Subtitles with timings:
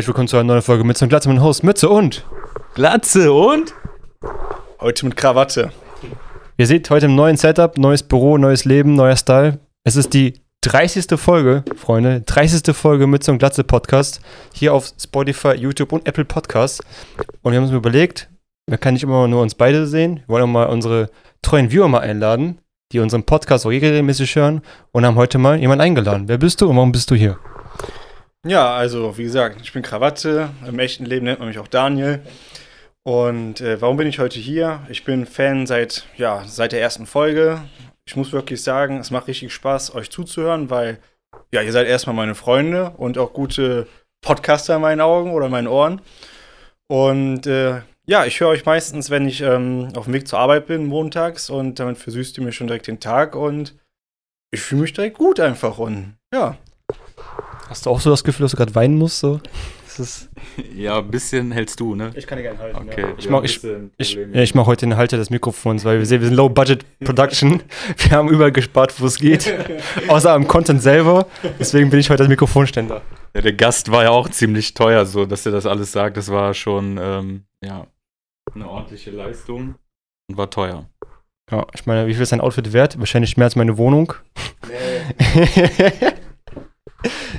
[0.00, 2.24] Herzlich willkommen zu einer neuen Folge Mütze und Glatze mit dem Host Mütze und
[2.72, 3.74] Glatze und
[4.80, 5.72] Heute mit Krawatte.
[6.56, 9.58] ihr seht heute im neuen Setup, neues Büro, neues Leben, neuer Style.
[9.84, 11.20] Es ist die 30.
[11.20, 12.74] Folge, Freunde, 30.
[12.74, 14.22] Folge Mütze und Glatze Podcast
[14.54, 16.80] hier auf Spotify, YouTube und Apple Podcasts.
[17.42, 18.30] Und wir haben uns überlegt,
[18.66, 21.10] wir können nicht immer nur uns beide sehen, wir wollen auch mal unsere
[21.42, 22.58] treuen Viewer mal einladen,
[22.92, 24.62] die unseren Podcast auch regelmäßig hören
[24.92, 26.26] und haben heute mal jemanden eingeladen.
[26.26, 27.38] Wer bist du und warum bist du hier?
[28.46, 30.50] Ja, also wie gesagt, ich bin Krawatte.
[30.66, 32.20] Im echten Leben nennt man mich auch Daniel.
[33.02, 34.80] Und äh, warum bin ich heute hier?
[34.88, 37.62] Ich bin Fan seit, ja, seit der ersten Folge.
[38.06, 40.98] Ich muss wirklich sagen, es macht richtig Spaß, euch zuzuhören, weil
[41.52, 43.86] ja, ihr seid erstmal meine Freunde und auch gute
[44.22, 46.00] Podcaster in meinen Augen oder in meinen Ohren.
[46.88, 50.66] Und äh, ja, ich höre euch meistens, wenn ich ähm, auf dem Weg zur Arbeit
[50.66, 53.76] bin, montags, und damit versüßt ihr mir schon direkt den Tag und
[54.50, 56.56] ich fühle mich direkt gut einfach und ja.
[57.70, 59.20] Hast du auch so das Gefühl, dass du gerade weinen musst?
[59.20, 59.40] So?
[59.86, 60.28] Das ist
[60.74, 62.10] ja, ein bisschen hältst du, ne?
[62.16, 62.76] Ich kann dir gerne halten.
[62.78, 63.06] Okay.
[63.16, 64.36] Ich ja, mach- ich- bisschen Ich, Probleme.
[64.36, 67.62] ja, ich mache heute den Halter des Mikrofons, weil wir sehen, wir sind Low-Budget-Production.
[67.96, 69.54] Wir haben überall gespart, wo es geht.
[70.08, 71.26] Außer am Content selber.
[71.60, 73.02] Deswegen bin ich heute das Mikrofonständer.
[73.36, 76.16] Ja, der Gast war ja auch ziemlich teuer, so dass er das alles sagt.
[76.16, 77.86] Das war schon, ähm, ja,
[78.52, 79.76] eine ordentliche Leistung
[80.28, 80.86] und war teuer.
[81.52, 82.98] Ja, ich meine, wie viel ist ein Outfit wert?
[82.98, 84.12] Wahrscheinlich mehr als meine Wohnung.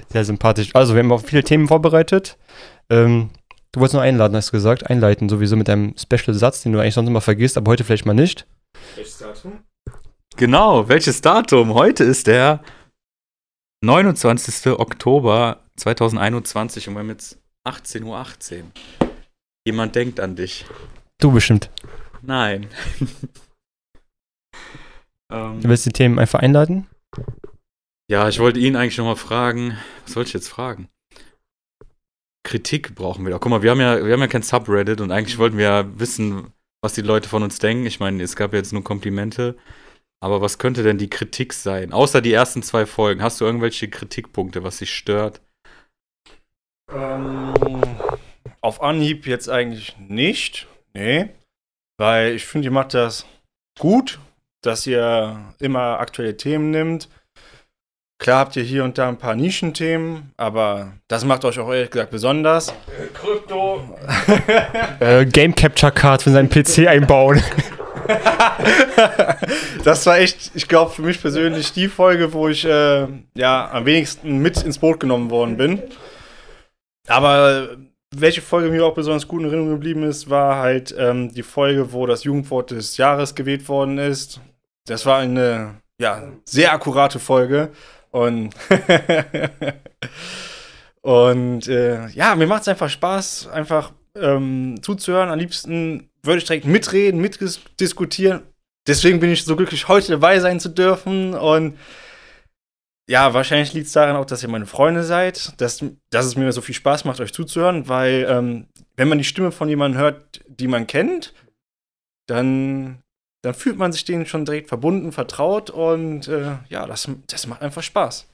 [0.10, 0.70] Sehr sympathisch.
[0.74, 2.38] Also, wir haben auch viele Themen vorbereitet.
[2.90, 3.30] Ähm,
[3.72, 4.90] du wolltest nur einladen, hast du gesagt.
[4.90, 8.14] Einleiten, sowieso mit einem Special-Satz, den du eigentlich sonst immer vergisst, aber heute vielleicht mal
[8.14, 8.48] nicht.
[10.38, 11.74] Genau, welches Datum?
[11.74, 12.62] Heute ist der
[13.84, 14.74] 29.
[14.80, 18.66] Oktober 2021 und wir haben jetzt 18.18 Uhr.
[19.66, 20.66] Jemand denkt an dich.
[21.20, 21.70] Du bestimmt.
[22.22, 22.68] Nein.
[25.32, 26.88] ähm, Du willst die Themen einfach einladen?
[28.12, 29.78] Ja, ich wollte ihn eigentlich noch mal fragen.
[30.06, 30.90] Was wollte ich jetzt fragen?
[32.44, 33.40] Kritik brauchen wir doch.
[33.40, 35.98] Guck mal, wir haben ja, wir haben ja kein Subreddit und eigentlich wollten wir ja
[35.98, 37.86] wissen, was die Leute von uns denken.
[37.86, 39.56] Ich meine, es gab jetzt nur Komplimente.
[40.20, 41.94] Aber was könnte denn die Kritik sein?
[41.94, 43.24] Außer die ersten zwei Folgen.
[43.24, 45.40] Hast du irgendwelche Kritikpunkte, was dich stört?
[46.92, 47.54] Ähm,
[48.60, 50.68] auf Anhieb jetzt eigentlich nicht.
[50.94, 51.30] Nee.
[51.96, 53.26] Weil ich finde, ihr macht das
[53.80, 54.20] gut,
[54.60, 57.08] dass ihr immer aktuelle Themen nimmt.
[58.22, 61.90] Klar habt ihr hier und da ein paar Nischenthemen, aber das macht euch auch ehrlich
[61.90, 62.72] gesagt besonders.
[63.16, 63.82] Krypto.
[65.00, 67.42] Äh, Game Capture Card für seinen PC einbauen.
[69.84, 73.88] das war echt, ich glaube, für mich persönlich die Folge, wo ich äh, ja am
[73.88, 75.82] wenigsten mit ins Boot genommen worden bin.
[77.08, 77.70] Aber
[78.16, 81.92] welche Folge mir auch besonders gut in Erinnerung geblieben ist, war halt ähm, die Folge,
[81.92, 84.40] wo das Jugendwort des Jahres gewählt worden ist.
[84.86, 87.72] Das war eine ja, sehr akkurate Folge.
[88.12, 88.54] Und,
[91.02, 95.30] und äh, ja, mir macht es einfach Spaß, einfach ähm, zuzuhören.
[95.30, 98.42] Am liebsten würde ich direkt mitreden, mitdiskutieren.
[98.88, 101.34] Deswegen bin ich so glücklich, heute dabei sein zu dürfen.
[101.34, 101.78] Und
[103.08, 106.52] ja, wahrscheinlich liegt es daran auch, dass ihr meine Freunde seid, dass, dass es mir
[106.52, 110.42] so viel Spaß macht, euch zuzuhören, weil ähm, wenn man die Stimme von jemandem hört,
[110.48, 111.34] die man kennt,
[112.28, 113.02] dann,
[113.42, 117.62] dann fühlt man sich denen schon direkt verbunden, vertraut und äh, ja, das, das macht
[117.62, 118.28] einfach Spaß.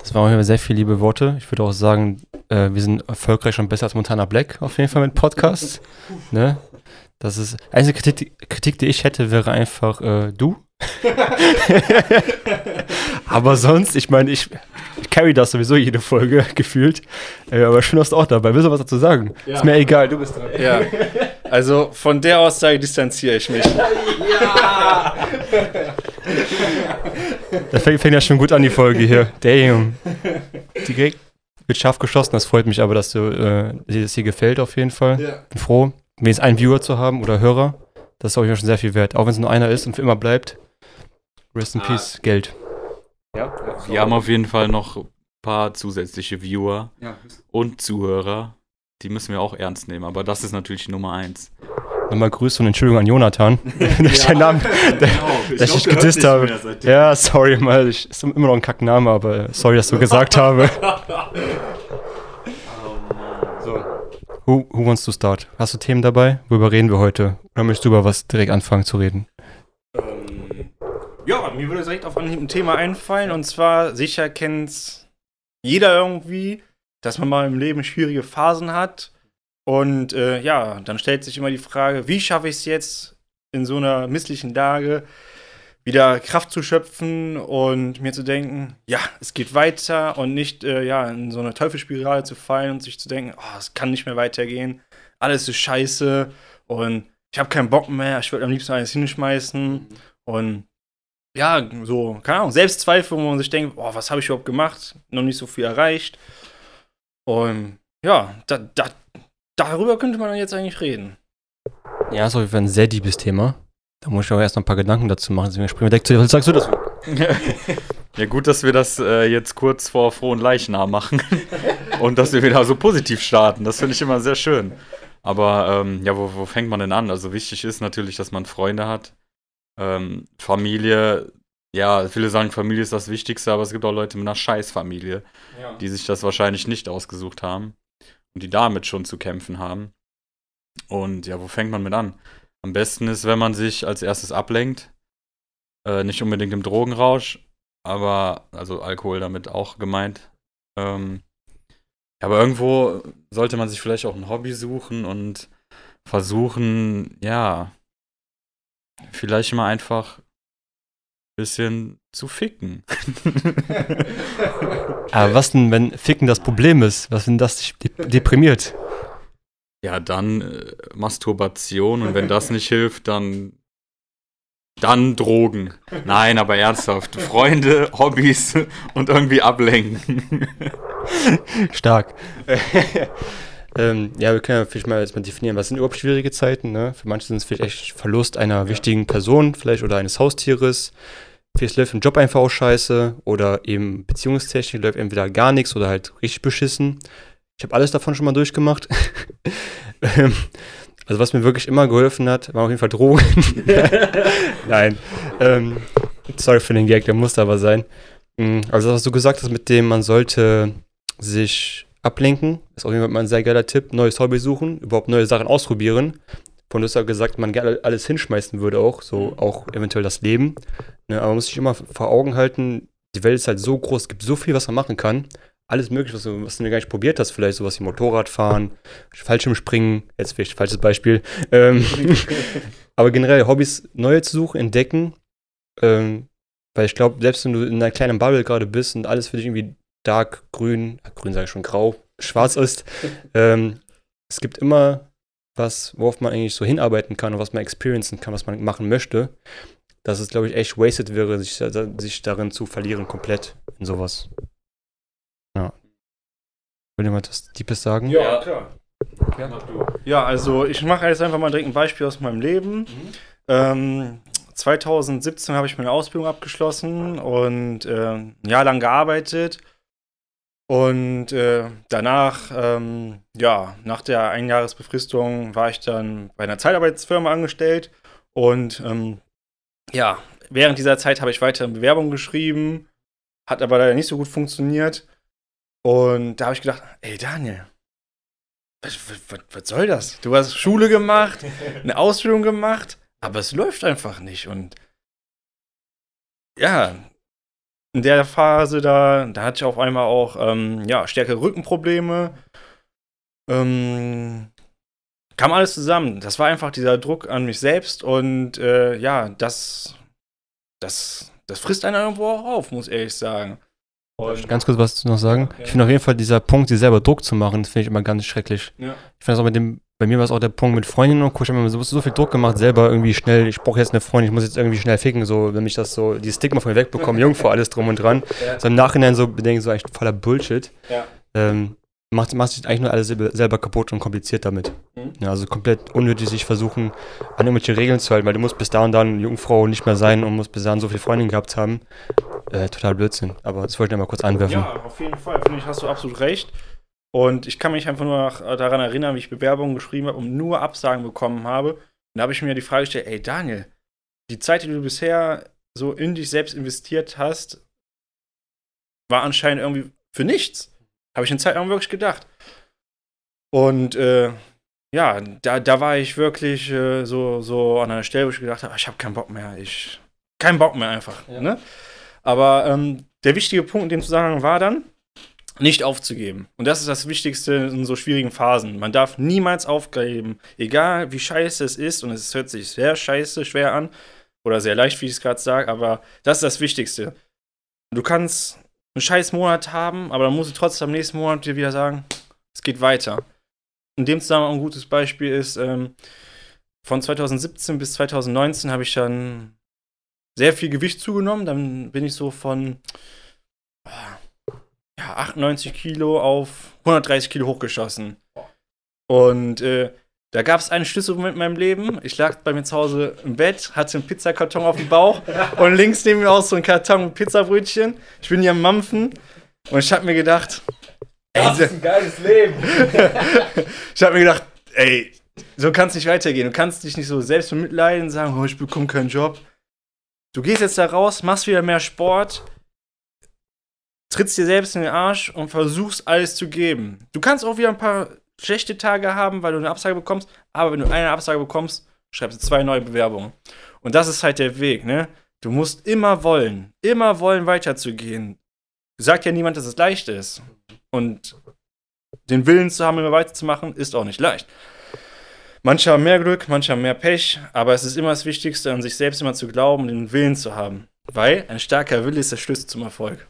[0.00, 1.36] Das waren auf jeden Fall sehr viele liebe Worte.
[1.38, 4.90] Ich würde auch sagen, äh, wir sind erfolgreich und besser als Montana Black auf jeden
[4.90, 5.80] Fall mit Podcasts.
[6.30, 6.58] ne?
[7.18, 7.56] Das ist.
[7.70, 10.56] Einzige Kritik, Kritik, die ich hätte, wäre einfach äh, du.
[13.26, 14.50] aber sonst, ich meine, ich,
[15.00, 17.02] ich carry das sowieso jede Folge gefühlt.
[17.52, 19.34] Äh, aber schön, dass du auch dabei Willst du was dazu sagen?
[19.46, 20.48] Ist mir egal, du bist dran.
[20.60, 20.80] Ja,
[21.52, 23.64] also von der Aussage distanziere ich mich.
[27.70, 29.30] Das fängt, fängt ja schon gut an, die Folge hier.
[29.40, 29.96] Damn.
[30.88, 31.18] Direkt
[31.66, 32.32] wird scharf geschossen.
[32.32, 35.20] Das freut mich aber, dass du, äh, dir das hier gefällt auf jeden Fall.
[35.20, 35.44] Ja.
[35.50, 37.74] Bin froh, wenigstens einen Viewer zu haben oder Hörer.
[38.18, 39.16] Das ist auch schon sehr viel wert.
[39.16, 40.56] Auch wenn es nur einer ist und für immer bleibt.
[41.54, 41.84] Rest in Ah.
[41.84, 42.54] Peace, Geld.
[43.34, 45.08] Wir haben auf jeden Fall noch ein
[45.42, 46.90] paar zusätzliche Viewer
[47.50, 48.56] und Zuhörer.
[49.02, 51.50] Die müssen wir auch ernst nehmen, aber das ist natürlich Nummer eins.
[52.10, 54.60] Nochmal Grüße und Entschuldigung an Jonathan, dass ich deinen Namen,
[55.58, 56.48] dass ich dich gedisst habe.
[56.82, 60.70] Ja, sorry mal, ich, ist immer noch ein Kackname, aber sorry, dass du gesagt habe.
[63.64, 63.84] So.
[64.46, 65.48] Who, who wants to start?
[65.58, 66.38] Hast du Themen dabei?
[66.48, 67.38] Worüber reden wir heute?
[67.56, 69.26] Oder möchtest du über was direkt anfangen zu reden?
[69.96, 70.70] Ähm,
[71.26, 75.08] ja, mir würde direkt auf ein Thema einfallen und zwar sicher kennt
[75.64, 76.62] jeder irgendwie,
[77.02, 79.12] dass man mal im Leben schwierige Phasen hat.
[79.64, 83.16] Und äh, ja, dann stellt sich immer die Frage, wie schaffe ich es jetzt
[83.52, 85.04] in so einer misslichen Lage
[85.84, 90.82] wieder Kraft zu schöpfen und mir zu denken, ja, es geht weiter und nicht äh,
[90.84, 94.06] ja, in so eine Teufelsspirale zu fallen und sich zu denken, oh, es kann nicht
[94.06, 94.80] mehr weitergehen,
[95.18, 96.30] alles ist scheiße
[96.68, 99.86] und ich habe keinen Bock mehr, ich würde am liebsten alles hinschmeißen.
[100.24, 100.64] Und
[101.36, 104.94] ja, so, keine Ahnung, Selbstzweifel, wo man sich denkt, oh, was habe ich überhaupt gemacht,
[105.10, 106.18] noch nicht so viel erreicht
[107.26, 108.90] und ja, da, da,
[109.56, 111.16] darüber könnte man jetzt eigentlich reden.
[112.10, 113.54] Ja, ist auf jeden Fall ein sehr liebes Thema.
[114.02, 115.46] Da muss ich auch erst noch ein paar Gedanken dazu machen.
[115.46, 116.20] Deswegen springen wir direkt zu dir.
[116.20, 116.70] Was sagst du dazu?
[118.16, 121.22] ja, gut, dass wir das äh, jetzt kurz vor frohen Leichnam machen
[122.00, 123.64] und dass wir wieder so positiv starten.
[123.64, 124.72] Das finde ich immer sehr schön.
[125.22, 127.10] Aber ähm, ja, wo, wo, fängt man denn an?
[127.10, 129.14] Also wichtig ist natürlich, dass man Freunde hat.
[129.78, 131.32] Ähm, Familie,
[131.74, 135.22] ja, viele sagen, Familie ist das Wichtigste, aber es gibt auch Leute mit einer Scheißfamilie,
[135.60, 135.76] ja.
[135.78, 137.74] die sich das wahrscheinlich nicht ausgesucht haben
[138.34, 139.92] und die damit schon zu kämpfen haben.
[140.88, 142.18] Und ja, wo fängt man mit an?
[142.64, 144.92] Am besten ist, wenn man sich als erstes ablenkt.
[145.86, 147.44] Äh, nicht unbedingt im Drogenrausch,
[147.84, 150.30] aber, also Alkohol damit auch gemeint.
[150.78, 151.22] Ähm,
[152.22, 153.02] aber irgendwo
[153.34, 155.48] sollte man sich vielleicht auch ein Hobby suchen und
[156.08, 157.72] versuchen, ja,
[159.10, 160.24] vielleicht mal einfach ein
[161.36, 162.84] bisschen zu ficken.
[165.12, 167.10] aber was denn, wenn Ficken das Problem ist?
[167.10, 168.74] Was, wenn das dich deprimiert?
[169.84, 173.52] Ja, dann äh, Masturbation und wenn das nicht hilft, dann
[174.80, 175.74] dann Drogen.
[176.04, 177.20] Nein, aber ernsthaft.
[177.20, 178.54] Freunde, Hobbys
[178.94, 180.48] und irgendwie ablenken.
[181.72, 182.14] Stark.
[183.76, 186.72] ähm, ja, wir können ja vielleicht mal jetzt mal definieren, was sind überhaupt schwierige Zeiten.
[186.72, 186.92] Ne?
[186.94, 188.68] Für manche sind es vielleicht echt Verlust einer ja.
[188.68, 190.92] wichtigen Person, vielleicht oder eines Haustieres.
[191.56, 195.88] Vielleicht läuft im Job einfach auch scheiße oder eben Beziehungstechnik läuft entweder gar nichts oder
[195.88, 196.98] halt richtig beschissen.
[197.58, 198.88] Ich habe alles davon schon mal durchgemacht.
[200.16, 200.32] Ähm,
[201.06, 203.22] also was mir wirklich immer geholfen hat, war auf jeden Fall Drogen.
[204.68, 204.98] Nein.
[205.38, 205.76] Ähm,
[206.36, 207.84] sorry für den Gag, der musste aber sein.
[208.36, 210.72] Mm, also was du gesagt hast, mit dem man sollte
[211.20, 213.92] sich ablenken, ist auf jeden Fall mal ein sehr geiler Tipp.
[213.92, 216.18] Neues Hobby suchen, überhaupt neue Sachen ausprobieren.
[216.70, 219.38] Von du gesagt, man gerne alles hinschmeißen würde auch, so mhm.
[219.38, 220.54] auch eventuell das Leben.
[221.08, 224.02] Ne, aber man muss sich immer vor Augen halten, die Welt ist halt so groß,
[224.02, 225.26] es gibt so viel, was man machen kann
[225.72, 228.72] alles mögliche, was du, was du gar nicht probiert hast, vielleicht sowas wie Motorradfahren,
[229.14, 231.22] Fallschirmspringen, jetzt vielleicht falsches Beispiel.
[231.50, 231.84] Ähm,
[232.96, 235.14] aber generell Hobbys neue zu suchen, entdecken,
[235.80, 236.28] ähm,
[236.74, 239.38] weil ich glaube, selbst wenn du in einer kleinen Bubble gerade bist und alles für
[239.38, 242.84] dich irgendwie dark, grün, grün sage ich schon, grau, schwarz ist,
[243.34, 243.80] ähm,
[244.30, 245.12] es gibt immer
[245.56, 248.88] was, worauf man eigentlich so hinarbeiten kann und was man experiencen kann, was man machen
[248.88, 249.28] möchte.
[250.04, 254.30] Dass es, glaube ich, echt wasted wäre, sich, sich darin zu verlieren, komplett in sowas.
[256.96, 258.08] Will jemand was Deepes sagen?
[258.08, 258.68] Ja, klar.
[259.38, 259.58] Ja,
[260.04, 262.80] ja also ich mache jetzt einfach mal direkt ein Beispiel aus meinem Leben.
[262.80, 263.12] Mhm.
[263.48, 264.20] Ähm,
[264.54, 269.58] 2017 habe ich meine Ausbildung abgeschlossen und äh, ein Jahr lang gearbeitet.
[270.72, 277.90] Und äh, danach, ähm, ja, nach der Einjahresbefristung war ich dann bei einer Zeitarbeitsfirma angestellt.
[278.32, 279.20] Und ähm,
[279.92, 282.88] ja, während dieser Zeit habe ich weiter Bewerbungen geschrieben,
[283.46, 285.06] hat aber leider nicht so gut funktioniert.
[285.84, 287.66] Und da habe ich gedacht, ey Daniel,
[288.82, 290.22] was, was, was, soll das?
[290.22, 291.44] Du hast Schule gemacht,
[291.82, 294.46] eine Ausbildung gemacht, aber es läuft einfach nicht.
[294.48, 294.74] Und
[296.58, 296.96] ja,
[297.94, 302.32] in der Phase da, da hatte ich auf einmal auch ähm, ja, stärkere Rückenprobleme.
[303.50, 304.50] Ähm,
[305.36, 306.20] kam alles zusammen.
[306.20, 309.96] Das war einfach dieser Druck an mich selbst und äh, ja, das,
[310.80, 313.58] das, das frisst einen irgendwo auch auf, muss ich ehrlich sagen.
[314.18, 315.48] Und ganz kurz was zu noch sagen.
[315.58, 317.82] Ja, Ich finde auf jeden Fall dieser Punkt, sich selber Druck zu machen, das finde
[317.82, 318.72] ich immer ganz schrecklich.
[318.78, 318.94] Ja.
[319.18, 321.22] Ich finde das auch mit dem, bei mir war es auch der Punkt mit Freundinnen
[321.22, 321.44] und Co.
[321.44, 324.00] Ich habe mir so, so, viel Druck gemacht, selber irgendwie schnell, ich brauche jetzt eine
[324.00, 326.72] Freundin, ich muss jetzt irgendwie schnell ficken, so, wenn ich das so, die Stigma von
[326.72, 328.24] mir wegbekomme, Jungfrau, alles drum und dran.
[328.44, 328.58] Ja.
[328.58, 330.72] So im Nachhinein so bedenken, so eigentlich voller Bullshit.
[330.88, 331.04] Ja.
[331.34, 331.76] Ähm,
[332.10, 334.72] macht, macht sich eigentlich nur alles selber kaputt und kompliziert damit.
[334.96, 335.12] Mhm.
[335.20, 336.90] Ja, also komplett unnötig sich versuchen,
[337.36, 339.94] an irgendwelche Regeln zu halten, weil du musst bis da und dann Jungfrau nicht mehr
[339.94, 341.80] sein und musst bis dahin so viele Freundinnen gehabt haben.
[342.50, 343.34] Äh, total Blödsinn.
[343.44, 344.54] Aber das wollte ich mal kurz anwerfen.
[344.54, 346.52] Ja, auf jeden Fall, finde ich, hast du absolut recht.
[347.14, 350.60] Und ich kann mich einfach nur daran erinnern, wie ich Bewerbungen geschrieben habe und nur
[350.60, 351.74] Absagen bekommen habe.
[351.74, 351.82] Und
[352.16, 353.66] da habe ich mir die Frage gestellt, ey Daniel,
[354.30, 357.66] die Zeit, die du bisher so in dich selbst investiert hast,
[359.10, 360.74] war anscheinend irgendwie für nichts.
[361.14, 362.26] Habe ich eine Zeit lang wirklich gedacht.
[363.54, 364.32] Und äh,
[364.94, 368.62] ja, da, da war ich wirklich äh, so, so an einer Stelle, wo ich gedacht
[368.62, 369.56] habe, ich habe keinen Bock mehr.
[369.58, 370.00] Ich
[370.38, 371.26] keinen Bock mehr einfach.
[371.28, 371.40] Ja.
[371.40, 371.60] Ne?
[372.22, 374.84] Aber ähm, der wichtige Punkt in dem Zusammenhang war dann,
[375.58, 376.48] nicht aufzugeben.
[376.56, 378.78] Und das ist das Wichtigste in so schwierigen Phasen.
[378.78, 383.44] Man darf niemals aufgeben, egal wie scheiße es ist, und es hört sich sehr scheiße,
[383.44, 383.90] schwer an,
[384.44, 387.14] oder sehr leicht, wie ich es gerade sage, aber das ist das Wichtigste.
[387.94, 388.58] Du kannst
[388.94, 392.04] einen scheiß Monat haben, aber dann musst du trotzdem am nächsten Monat dir wieder sagen,
[392.54, 393.24] es geht weiter.
[393.96, 395.94] In dem Zusammenhang ein gutes Beispiel ist, ähm,
[396.84, 399.56] von 2017 bis 2019 habe ich dann
[400.36, 401.46] sehr viel Gewicht zugenommen.
[401.46, 402.78] Dann bin ich so von
[403.86, 404.18] ja,
[405.16, 406.48] 98 Kilo auf
[406.80, 408.16] 130 Kilo hochgeschossen.
[409.08, 409.90] Und äh,
[410.32, 412.00] da gab es einen Schlüsselmoment in meinem Leben.
[412.02, 415.20] Ich lag bei mir zu Hause im Bett, hatte einen Pizzakarton auf dem Bauch
[415.58, 417.96] und links neben mir auch so ein Karton mit Pizzabrötchen.
[418.22, 419.12] Ich bin hier am Mampfen
[419.70, 420.62] und ich habe mir gedacht,
[421.34, 422.54] ey, Das ist ein geiles Leben.
[423.94, 425.12] ich habe mir gedacht, ey,
[425.56, 426.46] so kann es nicht weitergehen.
[426.46, 429.38] Du kannst dich nicht so selbst bemitleiden und sagen, oh, ich bekomme keinen Job.
[430.34, 432.42] Du gehst jetzt da raus, machst wieder mehr Sport,
[434.12, 436.98] trittst dir selbst in den Arsch und versuchst alles zu geben.
[437.12, 438.08] Du kannst auch wieder ein paar
[438.40, 442.42] schlechte Tage haben, weil du eine Absage bekommst, aber wenn du eine Absage bekommst, schreibst
[442.42, 443.32] du zwei neue Bewerbungen.
[443.80, 445.08] Und das ist halt der Weg, ne?
[445.40, 448.38] Du musst immer wollen, immer wollen weiterzugehen.
[448.98, 450.40] Sagt ja niemand, dass es leicht ist.
[450.90, 451.36] Und
[452.30, 454.46] den Willen zu haben, immer weiterzumachen, ist auch nicht leicht.
[455.64, 458.82] Manche haben mehr Glück, manche haben mehr Pech, aber es ist immer das Wichtigste, an
[458.82, 460.88] sich selbst immer zu glauben den Willen zu haben.
[461.12, 463.28] Weil ein starker Wille ist der Schlüssel zum Erfolg.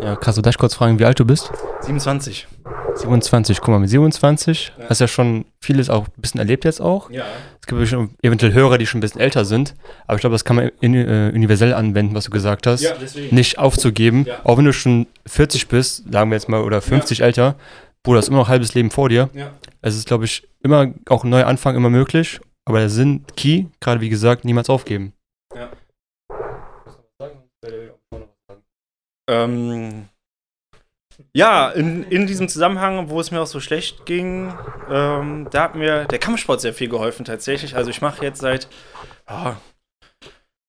[0.00, 1.50] Ja, krass, du darf ich kurz fragen, wie alt du bist?
[1.80, 2.46] 27.
[2.94, 4.84] 27, guck mal, mit 27 Ja.
[4.88, 7.10] hast ja schon vieles auch ein bisschen erlebt jetzt auch.
[7.10, 7.24] Ja.
[7.60, 7.80] Es gibt
[8.22, 9.74] eventuell Hörer, die schon ein bisschen älter sind,
[10.06, 12.82] aber ich glaube, das kann man in, äh, universell anwenden, was du gesagt hast.
[13.00, 13.34] deswegen.
[13.34, 14.36] Nicht aufzugeben, Ja.
[14.44, 17.56] auch wenn du schon 40 bist, sagen wir jetzt mal, oder 50 älter,
[18.02, 19.28] Bruder, ist immer noch ein halbes Leben vor dir.
[19.34, 19.50] Ja.
[19.82, 23.66] Es ist, glaube ich, immer auch ein neuer Anfang immer möglich, aber der Sinn, Key,
[23.80, 25.12] gerade wie gesagt, niemals aufgeben.
[29.28, 30.08] Ähm,
[31.34, 34.54] ja, in, in diesem Zusammenhang, wo es mir auch so schlecht ging,
[34.88, 37.76] ähm, da hat mir der Kampfsport sehr viel geholfen tatsächlich.
[37.76, 38.68] Also ich mache jetzt seit
[39.26, 39.56] ah,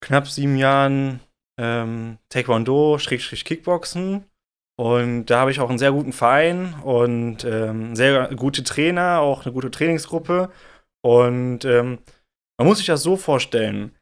[0.02, 1.20] knapp sieben Jahren
[1.60, 4.26] ähm, Taekwondo, Schrägstrich Kickboxen.
[4.78, 9.46] Und da habe ich auch einen sehr guten Verein und ähm, sehr gute Trainer, auch
[9.46, 10.52] eine gute Trainingsgruppe.
[11.02, 12.00] Und ähm,
[12.58, 13.94] man muss sich das so vorstellen.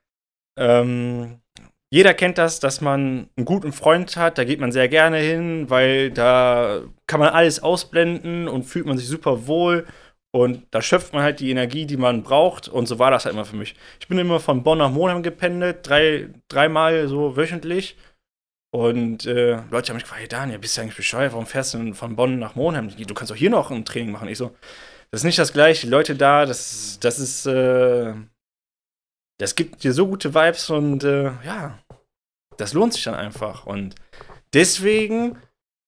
[0.57, 1.39] Ähm,
[1.89, 5.69] jeder kennt das, dass man einen guten Freund hat, da geht man sehr gerne hin,
[5.69, 9.87] weil da kann man alles ausblenden und fühlt man sich super wohl
[10.31, 13.33] und da schöpft man halt die Energie, die man braucht und so war das halt
[13.33, 13.75] immer für mich.
[13.99, 17.95] Ich bin immer von Bonn nach Monheim gependelt, drei, dreimal so wöchentlich
[18.73, 21.77] und äh, Leute haben mich gefragt, hey Daniel, bist du eigentlich bescheuert, warum fährst du
[21.77, 22.89] denn von Bonn nach Monheim?
[22.89, 24.27] Du kannst doch hier noch ein Training machen.
[24.27, 24.51] Ich so,
[25.09, 28.13] das ist nicht das gleiche, die Leute da, das, das ist, äh,
[29.39, 31.79] das gibt dir so gute Vibes und äh, ja,
[32.57, 33.65] das lohnt sich dann einfach.
[33.65, 33.95] Und
[34.53, 35.37] deswegen,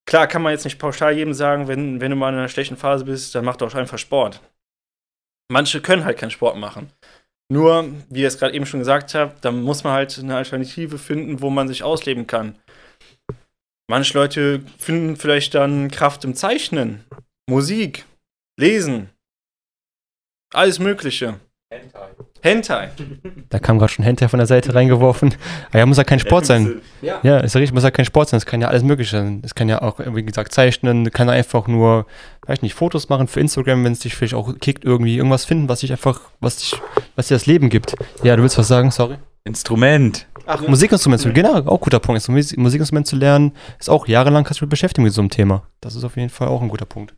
[0.07, 2.77] klar, kann man jetzt nicht pauschal jedem sagen, wenn, wenn du mal in einer schlechten
[2.77, 4.41] Phase bist, dann mach doch einfach Sport.
[5.51, 6.91] Manche können halt keinen Sport machen.
[7.51, 10.99] Nur, wie ihr es gerade eben schon gesagt habt, dann muss man halt eine Alternative
[10.99, 12.55] finden, wo man sich ausleben kann.
[13.89, 17.03] Manche Leute finden vielleicht dann Kraft im Zeichnen,
[17.49, 18.05] Musik,
[18.59, 19.09] Lesen,
[20.53, 21.39] alles Mögliche.
[21.73, 22.11] Hentai.
[23.49, 25.33] Da kam gerade schon Hentai von der Seite reingeworfen.
[25.69, 26.81] Aber ja, muss ja kein Sport sein.
[27.01, 27.19] Ja.
[27.23, 28.37] Ja, ist ja richtig, muss ja kein Sport sein.
[28.37, 29.41] Es kann ja alles Mögliche sein.
[29.45, 32.05] Es kann ja auch, wie gesagt, zeichnen, kann einfach nur,
[32.47, 35.69] weiß nicht, Fotos machen für Instagram, wenn es dich vielleicht auch kickt, irgendwie irgendwas finden,
[35.69, 36.75] was dich einfach, was dich,
[37.15, 37.95] was dir das Leben gibt.
[38.23, 39.15] Ja, du willst was sagen, sorry.
[39.43, 40.27] Instrument.
[40.45, 42.27] Ach, Musikinstrument zu genau, auch guter Punkt.
[42.27, 45.63] Musik- Musikinstrument zu lernen, ist auch jahrelang kannst du dich beschäftigen mit so einem Thema.
[45.79, 47.13] Das ist auf jeden Fall auch ein guter Punkt.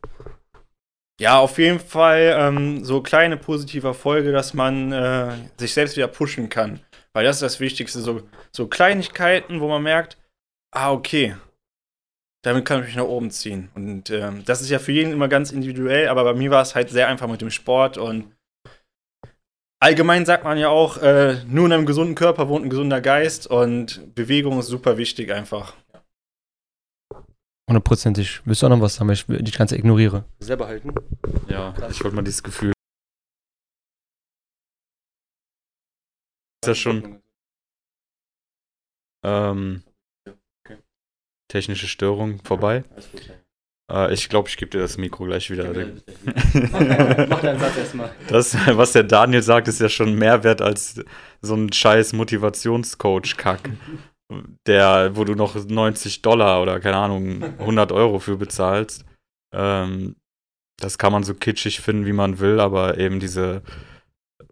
[1.22, 6.08] Ja, auf jeden Fall ähm, so kleine positive Erfolge, dass man äh, sich selbst wieder
[6.08, 6.80] pushen kann.
[7.14, 8.00] Weil das ist das Wichtigste.
[8.00, 10.18] So, so Kleinigkeiten, wo man merkt,
[10.72, 11.36] ah, okay,
[12.44, 13.70] damit kann ich mich nach oben ziehen.
[13.76, 16.74] Und ähm, das ist ja für jeden immer ganz individuell, aber bei mir war es
[16.74, 18.36] halt sehr einfach mit dem Sport und
[19.80, 23.46] allgemein sagt man ja auch, äh, nur in einem gesunden Körper wohnt ein gesunder Geist
[23.46, 25.76] und Bewegung ist super wichtig einfach.
[27.72, 28.42] Hundertprozentig.
[28.44, 29.10] Willst du auch noch was sagen?
[29.12, 30.26] Ich will die ganze ignoriere.
[30.42, 30.94] Selber halten.
[31.48, 32.74] Ja, ich wollte mal dieses Gefühl.
[36.62, 37.22] Ist ja schon
[39.24, 39.84] ähm,
[41.48, 42.84] technische Störung vorbei.
[43.90, 45.68] Äh, ich glaube, ich gebe dir das Mikro gleich wieder.
[47.30, 48.14] Mach deinen Satz erstmal.
[48.28, 51.02] Das, was der Daniel sagt, ist ja schon mehr wert als
[51.42, 53.70] so ein scheiß Motivationscoach-Kack.
[54.66, 59.06] Der, wo du noch 90 Dollar oder keine Ahnung, 100 Euro für bezahlst.
[59.54, 60.16] Ähm,
[60.78, 63.62] das kann man so kitschig finden, wie man will, aber eben diese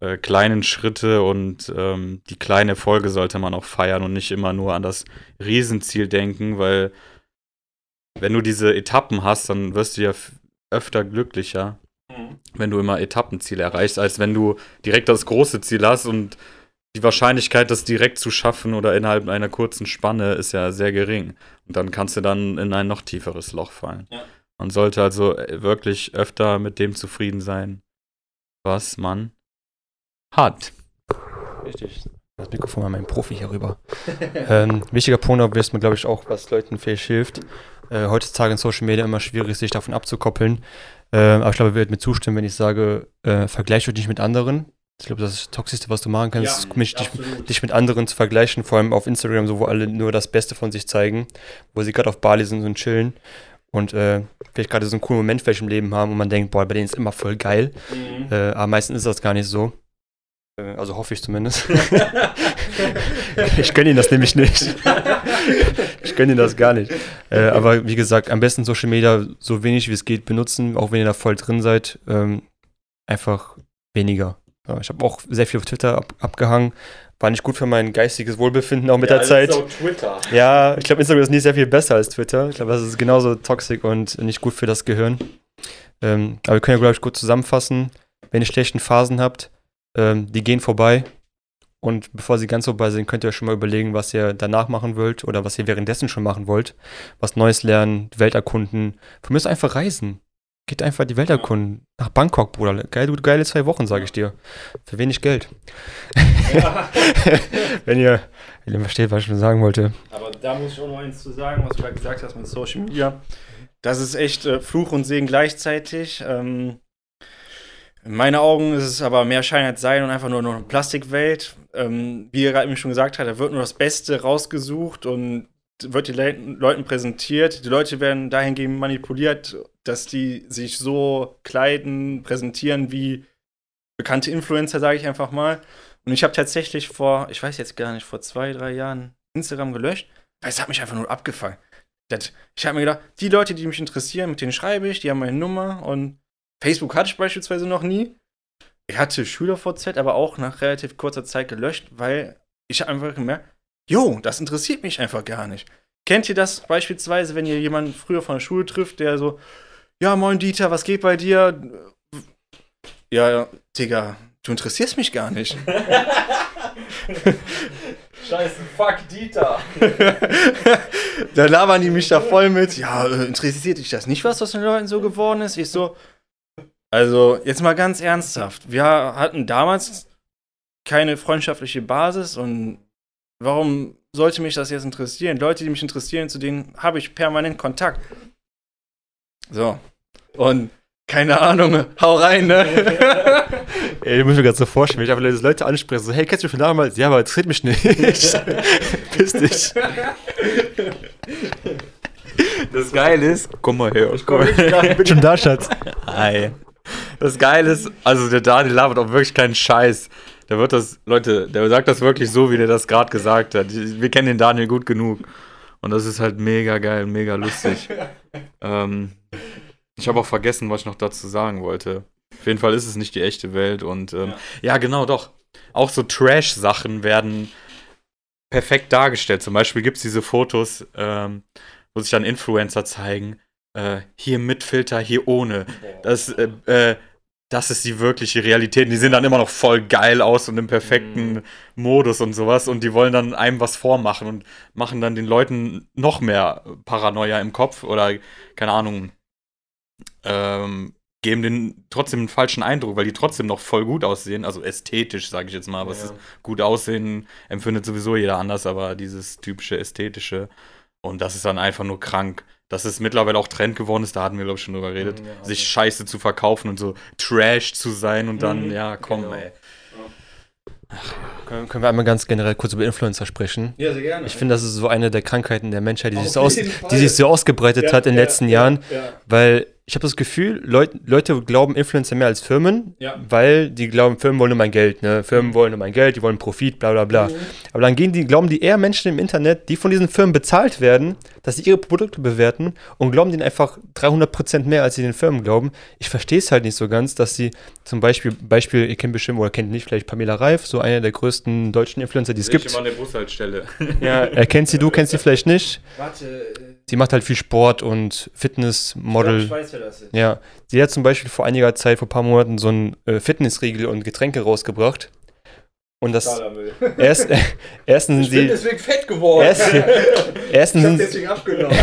[0.02, 4.54] äh, kleinen Schritte und ähm, die kleine Folge sollte man auch feiern und nicht immer
[4.54, 5.06] nur an das
[5.44, 6.92] Riesenziel denken, weil
[8.20, 10.14] wenn du diese Etappen hast, dann wirst du ja
[10.72, 11.80] öfter glücklicher
[12.54, 14.56] wenn du immer Etappenziele erreichst, als wenn du
[14.86, 16.38] direkt das große Ziel hast und
[16.96, 21.36] die Wahrscheinlichkeit, das direkt zu schaffen oder innerhalb einer kurzen Spanne ist ja sehr gering.
[21.68, 24.08] Und dann kannst du dann in ein noch tieferes Loch fallen.
[24.12, 24.24] Ja.
[24.60, 27.82] Man sollte also äh, wirklich öfter mit dem zufrieden sein,
[28.66, 29.32] was man
[30.36, 30.74] hat.
[31.64, 32.04] Richtig.
[32.38, 33.80] Das Mikrofon mal mein Profi hier rüber.
[34.34, 37.42] ähm, wichtiger Punkt, aber ist mir, glaube ich, auch, was Leuten vielleicht hilft.
[37.90, 40.64] Äh, heutzutage in Social Media immer schwierig, sich davon abzukoppeln.
[41.12, 44.08] Ähm, aber ich glaube, ihr werdet mir zustimmen, wenn ich sage, äh, vergleich dich nicht
[44.08, 44.72] mit anderen.
[45.00, 47.10] Ich glaube, das ist das Toxischste, was du machen kannst, ist, mich, dich,
[47.48, 50.56] dich mit anderen zu vergleichen, vor allem auf Instagram, so wo alle nur das Beste
[50.56, 51.26] von sich zeigen,
[51.74, 53.14] wo sie gerade auf Bali sind und chillen
[53.72, 56.52] und äh, vielleicht gerade so einen coolen Moment vielleicht im Leben haben und man denkt,
[56.52, 57.72] boah, bei denen ist immer voll geil.
[57.92, 58.28] Mhm.
[58.32, 59.72] Äh, aber meistens ist das gar nicht so.
[60.60, 61.70] Äh, also hoffe ich zumindest.
[63.58, 64.76] ich gönne ihnen das nämlich nicht.
[66.04, 66.92] ich gönne ihnen das gar nicht.
[67.30, 70.92] Äh, aber wie gesagt, am besten Social Media so wenig wie es geht benutzen, auch
[70.92, 72.00] wenn ihr da voll drin seid.
[72.08, 72.42] Ähm,
[73.08, 73.58] einfach
[73.94, 74.38] weniger.
[74.70, 76.74] Ja, ich habe auch sehr viel auf Twitter ab, abgehangen.
[77.20, 79.52] War nicht gut für mein geistiges Wohlbefinden auch mit der Zeit.
[79.52, 80.20] Twitter.
[80.32, 82.50] Ja, ich glaube, Instagram ist nicht sehr viel besser als Twitter.
[82.50, 85.18] Ich glaube, das ist genauso toxisch und nicht gut für das Gehirn.
[86.02, 87.92] Ähm, aber wir können ja, glaube ich, gut zusammenfassen.
[88.32, 89.50] Wenn ihr schlechten Phasen habt,
[89.98, 91.04] ähm, die gehen vorbei.
[91.82, 94.68] Und bevor sie ganz vorbei sind, könnt ihr euch schon mal überlegen, was ihr danach
[94.68, 96.76] machen wollt oder was ihr währenddessen schon machen wollt.
[97.20, 99.00] Was Neues lernen, Welt erkunden.
[99.24, 100.22] Von mir ist einfach reisen.
[100.70, 101.88] Geht einfach die Welt erkunden.
[101.98, 102.84] Nach Bangkok, Bruder.
[102.92, 104.34] Geil, du, geile zwei Wochen, sage ich dir.
[104.86, 105.50] Für wenig Geld.
[106.54, 106.88] Ja.
[107.86, 108.22] wenn ihr,
[108.66, 109.94] wenn ihr versteht, was ich schon sagen wollte.
[110.12, 112.46] Aber da muss ich auch noch eins zu sagen, was du gerade gesagt hast mit
[112.46, 113.20] Social Media.
[113.82, 116.24] Das ist echt äh, Fluch und Segen gleichzeitig.
[116.24, 116.78] Ähm,
[118.06, 120.66] in meinen Augen ist es aber mehr Schein als Sein und einfach nur noch eine
[120.66, 121.56] Plastikwelt.
[121.74, 125.48] Ähm, wie er gerade eben schon gesagt hat, da wird nur das Beste rausgesucht und
[125.84, 127.64] wird den Le Leuten präsentiert.
[127.66, 133.26] Die Leute werden dahingehend manipuliert, dass die sich so kleiden, präsentieren wie
[133.98, 135.62] bekannte Influencer, sage ich einfach mal.
[136.06, 139.74] Und ich habe tatsächlich vor, ich weiß jetzt gar nicht, vor zwei, drei Jahren Instagram
[139.74, 140.10] gelöscht,
[140.42, 141.58] weil es hat mich einfach nur abgefangen.
[142.10, 145.10] Das, ich habe mir gedacht, die Leute, die mich interessieren, mit denen schreibe ich, die
[145.10, 146.20] haben meine Nummer und
[146.64, 148.16] Facebook hatte ich beispielsweise noch nie.
[148.90, 153.48] Ich hatte SchülerVZ, aber auch nach relativ kurzer Zeit gelöscht, weil ich habe einfach gemerkt,
[153.90, 155.68] jo, das interessiert mich einfach gar nicht.
[156.06, 159.40] Kennt ihr das beispielsweise, wenn ihr jemanden früher von der Schule trifft, der so,
[160.02, 161.62] ja, moin Dieter, was geht bei dir?
[163.12, 163.48] Ja,
[163.78, 165.58] Digga, du interessierst mich gar nicht.
[168.28, 169.60] Scheiße, fuck Dieter.
[171.36, 172.78] da labern die mich da voll mit.
[172.78, 175.58] Ja, äh, interessiert dich das nicht, was aus den Leuten so geworden ist?
[175.58, 175.96] Ich so,
[176.92, 178.72] also jetzt mal ganz ernsthaft.
[178.72, 180.08] Wir hatten damals
[180.86, 182.80] keine freundschaftliche Basis und
[183.40, 185.38] warum sollte mich das jetzt interessieren?
[185.38, 188.02] Leute, die mich interessieren, zu denen habe ich permanent Kontakt.
[189.50, 189.80] So.
[190.36, 190.70] Und
[191.08, 192.66] keine Ahnung, hau rein, ne?
[194.06, 196.44] Ey, ich muss mir gerade so vorstellen, wenn ich einfach Leute anspreche, so, hey, kennst
[196.44, 196.98] du mich von damals?
[196.98, 197.84] Ja, aber interessiert mich nicht.
[199.18, 199.74] Piss dich.
[202.72, 204.14] Das Geile ist, komm mal her.
[204.14, 204.26] Ich
[204.98, 205.68] bin schon da, Schatz.
[206.08, 206.52] Hi.
[207.20, 210.10] Das Geile ist, also der Daniel labert auch wirklich keinen Scheiß.
[210.50, 213.68] Der wird das, Leute, der sagt das wirklich so, wie der das gerade gesagt hat.
[213.70, 215.20] Wir kennen den Daniel gut genug.
[215.82, 217.88] Und das ist halt mega geil, mega lustig.
[218.62, 219.12] ähm,
[219.96, 222.04] ich habe auch vergessen, was ich noch dazu sagen wollte.
[222.38, 224.74] Auf jeden Fall ist es nicht die echte Welt und ähm, ja.
[224.74, 225.30] ja, genau, doch.
[225.74, 227.52] Auch so Trash-Sachen werden
[228.50, 229.42] perfekt dargestellt.
[229.42, 231.44] Zum Beispiel gibt es diese Fotos, ähm,
[231.94, 233.40] wo sich dann Influencer zeigen,
[233.74, 235.66] äh, hier mit Filter, hier ohne.
[236.04, 236.96] Das, äh, äh,
[237.50, 238.90] das ist die wirkliche Realität.
[238.92, 241.44] Die sehen dann immer noch voll geil aus und im perfekten Mhm.
[241.76, 242.68] Modus und sowas.
[242.68, 244.44] Und die wollen dann einem was vormachen und
[244.76, 248.14] machen dann den Leuten noch mehr Paranoia im Kopf oder,
[248.56, 249.12] keine Ahnung,
[250.24, 254.46] ähm, geben den trotzdem einen falschen Eindruck, weil die trotzdem noch voll gut aussehen.
[254.46, 255.86] Also ästhetisch, sage ich jetzt mal.
[255.88, 256.06] Was Ja.
[256.06, 260.50] ist gut aussehen, empfindet sowieso jeder anders, aber dieses typische ästhetische.
[261.02, 262.46] Und das ist dann einfach nur krank.
[262.70, 265.20] Dass es mittlerweile auch Trend geworden ist, da hatten wir, glaube ich, schon drüber geredet,
[265.22, 265.68] Mhm, ja, sich okay.
[265.68, 269.34] scheiße zu verkaufen und so Trash zu sein und dann, Mhm, ja, komm, genau.
[269.34, 269.52] ey.
[271.46, 273.74] Können, können wir einmal ganz generell kurz über Influencer sprechen?
[273.78, 274.26] Ja, sehr gerne.
[274.26, 276.98] Ich finde, das ist so eine der Krankheiten der Menschheit, die, sich so, aus, die
[276.98, 280.04] sich so ausgebreitet Ja, hat in den ja, letzten ja, Jahren, Ja, weil ich habe
[280.04, 283.16] das Gefühl, Leut, Leute glauben Influencer mehr als Firmen, ja.
[283.28, 285.24] weil die glauben, Firmen wollen nur mein Geld, ne?
[285.24, 287.28] Firmen wollen nur mein Geld, die wollen Profit, bla bla bla.
[287.74, 290.80] Aber dann gehen die, glauben die eher Menschen im Internet, die von diesen Firmen bezahlt
[290.80, 295.14] werden, dass sie ihre Produkte bewerten und glauben denen einfach 300% mehr, als sie den
[295.14, 295.72] Firmen glauben.
[295.98, 297.50] Ich verstehe es halt nicht so ganz, dass sie
[297.84, 301.12] zum Beispiel, Beispiel, ihr kennt bestimmt oder kennt nicht vielleicht Pamela Reif, so eine der
[301.12, 302.76] größten deutschen Influencer, die es gibt.
[302.76, 303.64] an der Bushaltestelle.
[304.02, 305.82] Ja, er kennt sie, du kennst sie vielleicht nicht.
[305.98, 309.44] Warte, äh, Sie macht halt viel Sport und Fitnessmodel.
[309.44, 310.12] ich weiß, wer das ist.
[310.12, 313.20] Ja, sie hat zum Beispiel vor einiger Zeit, vor ein paar Monaten, so einen äh,
[313.20, 315.12] Fitnessriegel und Getränke rausgebracht.
[316.02, 316.42] Und das
[316.98, 317.28] erst,
[317.86, 318.48] erstens sind sie.
[318.48, 319.48] deswegen fett geworden.
[319.48, 319.70] Erst,
[320.54, 321.78] erstens, sind, deswegen abgenommen.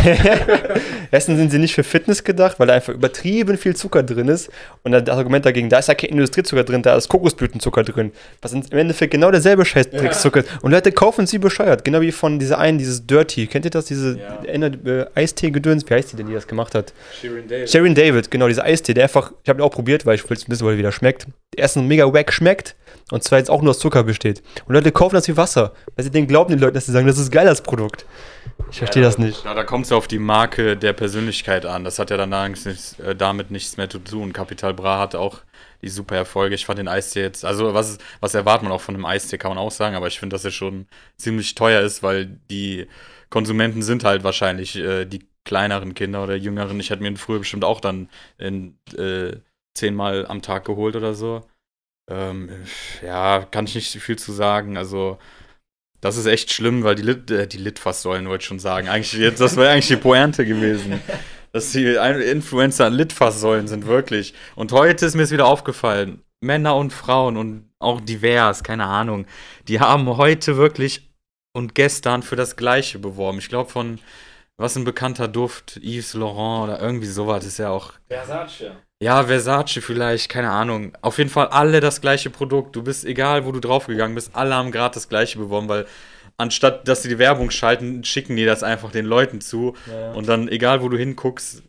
[1.11, 4.49] erstens sind sie nicht für Fitness gedacht, weil da einfach übertrieben viel Zucker drin ist.
[4.81, 8.11] Und das Argument dagegen, da ist ja kein Industriezucker drin, da ist Kokosblütenzucker drin.
[8.41, 10.49] Was im Endeffekt genau derselbe scheiß Trickzucker ist.
[10.63, 11.85] Und Leute kaufen sie bescheuert.
[11.85, 13.45] Genau wie von dieser einen, dieses Dirty.
[13.45, 13.85] Kennt ihr das?
[13.85, 14.67] Diese Ja.
[14.67, 15.87] äh, Eistee-Gedöns?
[15.87, 16.91] Wie heißt die denn, die das gemacht hat?
[17.21, 17.69] Shirin David.
[17.69, 20.35] Sharon David, genau, dieser Eistee, der einfach, ich habe ihn auch probiert, weil ich will
[20.47, 21.27] wissen, wie der schmeckt.
[21.55, 22.75] Erstens mega wack schmeckt
[23.11, 24.43] und zweitens auch nur aus Zucker besteht.
[24.65, 25.73] Und Leute kaufen das wie Wasser.
[25.95, 28.05] Weil sie denen glauben, die Leute, dass sie sagen, das ist geil, das Produkt.
[28.71, 29.45] Ich verstehe das nicht.
[29.45, 31.83] Ja, da kommt es auf die Marke der Persönlichkeit an.
[31.83, 34.33] Das hat ja dann nichts, äh, damit nichts mehr zu tun.
[34.33, 35.39] Capital Bra hat auch
[35.81, 36.55] die super Erfolge.
[36.55, 39.51] Ich fand den Eistee jetzt, also was, was erwartet man auch von einem Eistee, kann
[39.51, 42.87] man auch sagen, aber ich finde, dass er schon ziemlich teuer ist, weil die
[43.29, 46.79] Konsumenten sind halt wahrscheinlich äh, die kleineren Kinder oder jüngeren.
[46.79, 49.37] Ich hätte mir ihn früher bestimmt auch dann in, äh,
[49.73, 51.43] zehnmal am Tag geholt oder so.
[52.09, 52.49] Ähm,
[53.01, 54.77] ja, kann ich nicht viel zu sagen.
[54.77, 55.17] Also,
[56.01, 58.87] das ist echt schlimm, weil die, Lit äh, die Litfaßsäulen wollte ich schon sagen.
[58.87, 61.01] Eigentlich, jetzt, das wäre eigentlich die Pointe gewesen.
[61.53, 64.33] Dass die Influencer Litfaßsäulen sind, wirklich.
[64.55, 66.21] Und heute ist mir es wieder aufgefallen.
[66.39, 69.25] Männer und Frauen und auch divers, keine Ahnung.
[69.67, 71.09] Die haben heute wirklich
[71.53, 73.39] und gestern für das Gleiche beworben.
[73.39, 73.99] Ich glaube von,
[74.57, 78.71] was ein bekannter Duft, Yves Laurent oder irgendwie sowas, ist ja auch Versace.
[78.99, 80.93] Ja, Versace vielleicht, keine Ahnung.
[81.01, 82.75] Auf jeden Fall alle das gleiche Produkt.
[82.75, 85.85] Du bist, egal wo du draufgegangen bist, alle haben gerade das gleiche beworben, weil
[86.37, 89.75] anstatt dass sie die Werbung schalten, schicken die das einfach den Leuten zu.
[90.13, 91.63] Und dann, egal wo du hinguckst,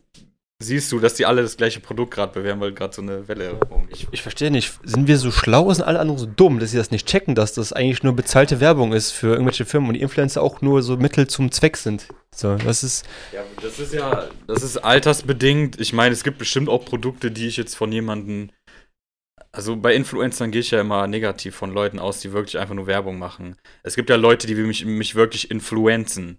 [0.61, 3.53] siehst du, dass die alle das gleiche Produkt gerade bewerben, weil gerade so eine Welle
[3.53, 3.95] rumgeht.
[3.95, 6.71] Ich, ich verstehe nicht, sind wir so schlau oder sind alle anderen so dumm, dass
[6.71, 9.93] sie das nicht checken, dass das eigentlich nur bezahlte Werbung ist für irgendwelche Firmen und
[9.93, 12.07] die Influencer auch nur so Mittel zum Zweck sind.
[12.35, 13.05] So, das ist.
[13.33, 15.79] Ja, das ist ja, das ist altersbedingt.
[15.79, 18.51] Ich meine, es gibt bestimmt auch Produkte, die ich jetzt von jemandem.
[19.51, 22.85] Also bei Influencern gehe ich ja immer negativ von Leuten aus, die wirklich einfach nur
[22.85, 23.55] Werbung machen.
[23.81, 26.37] Es gibt ja Leute, die mich, mich wirklich influenzen.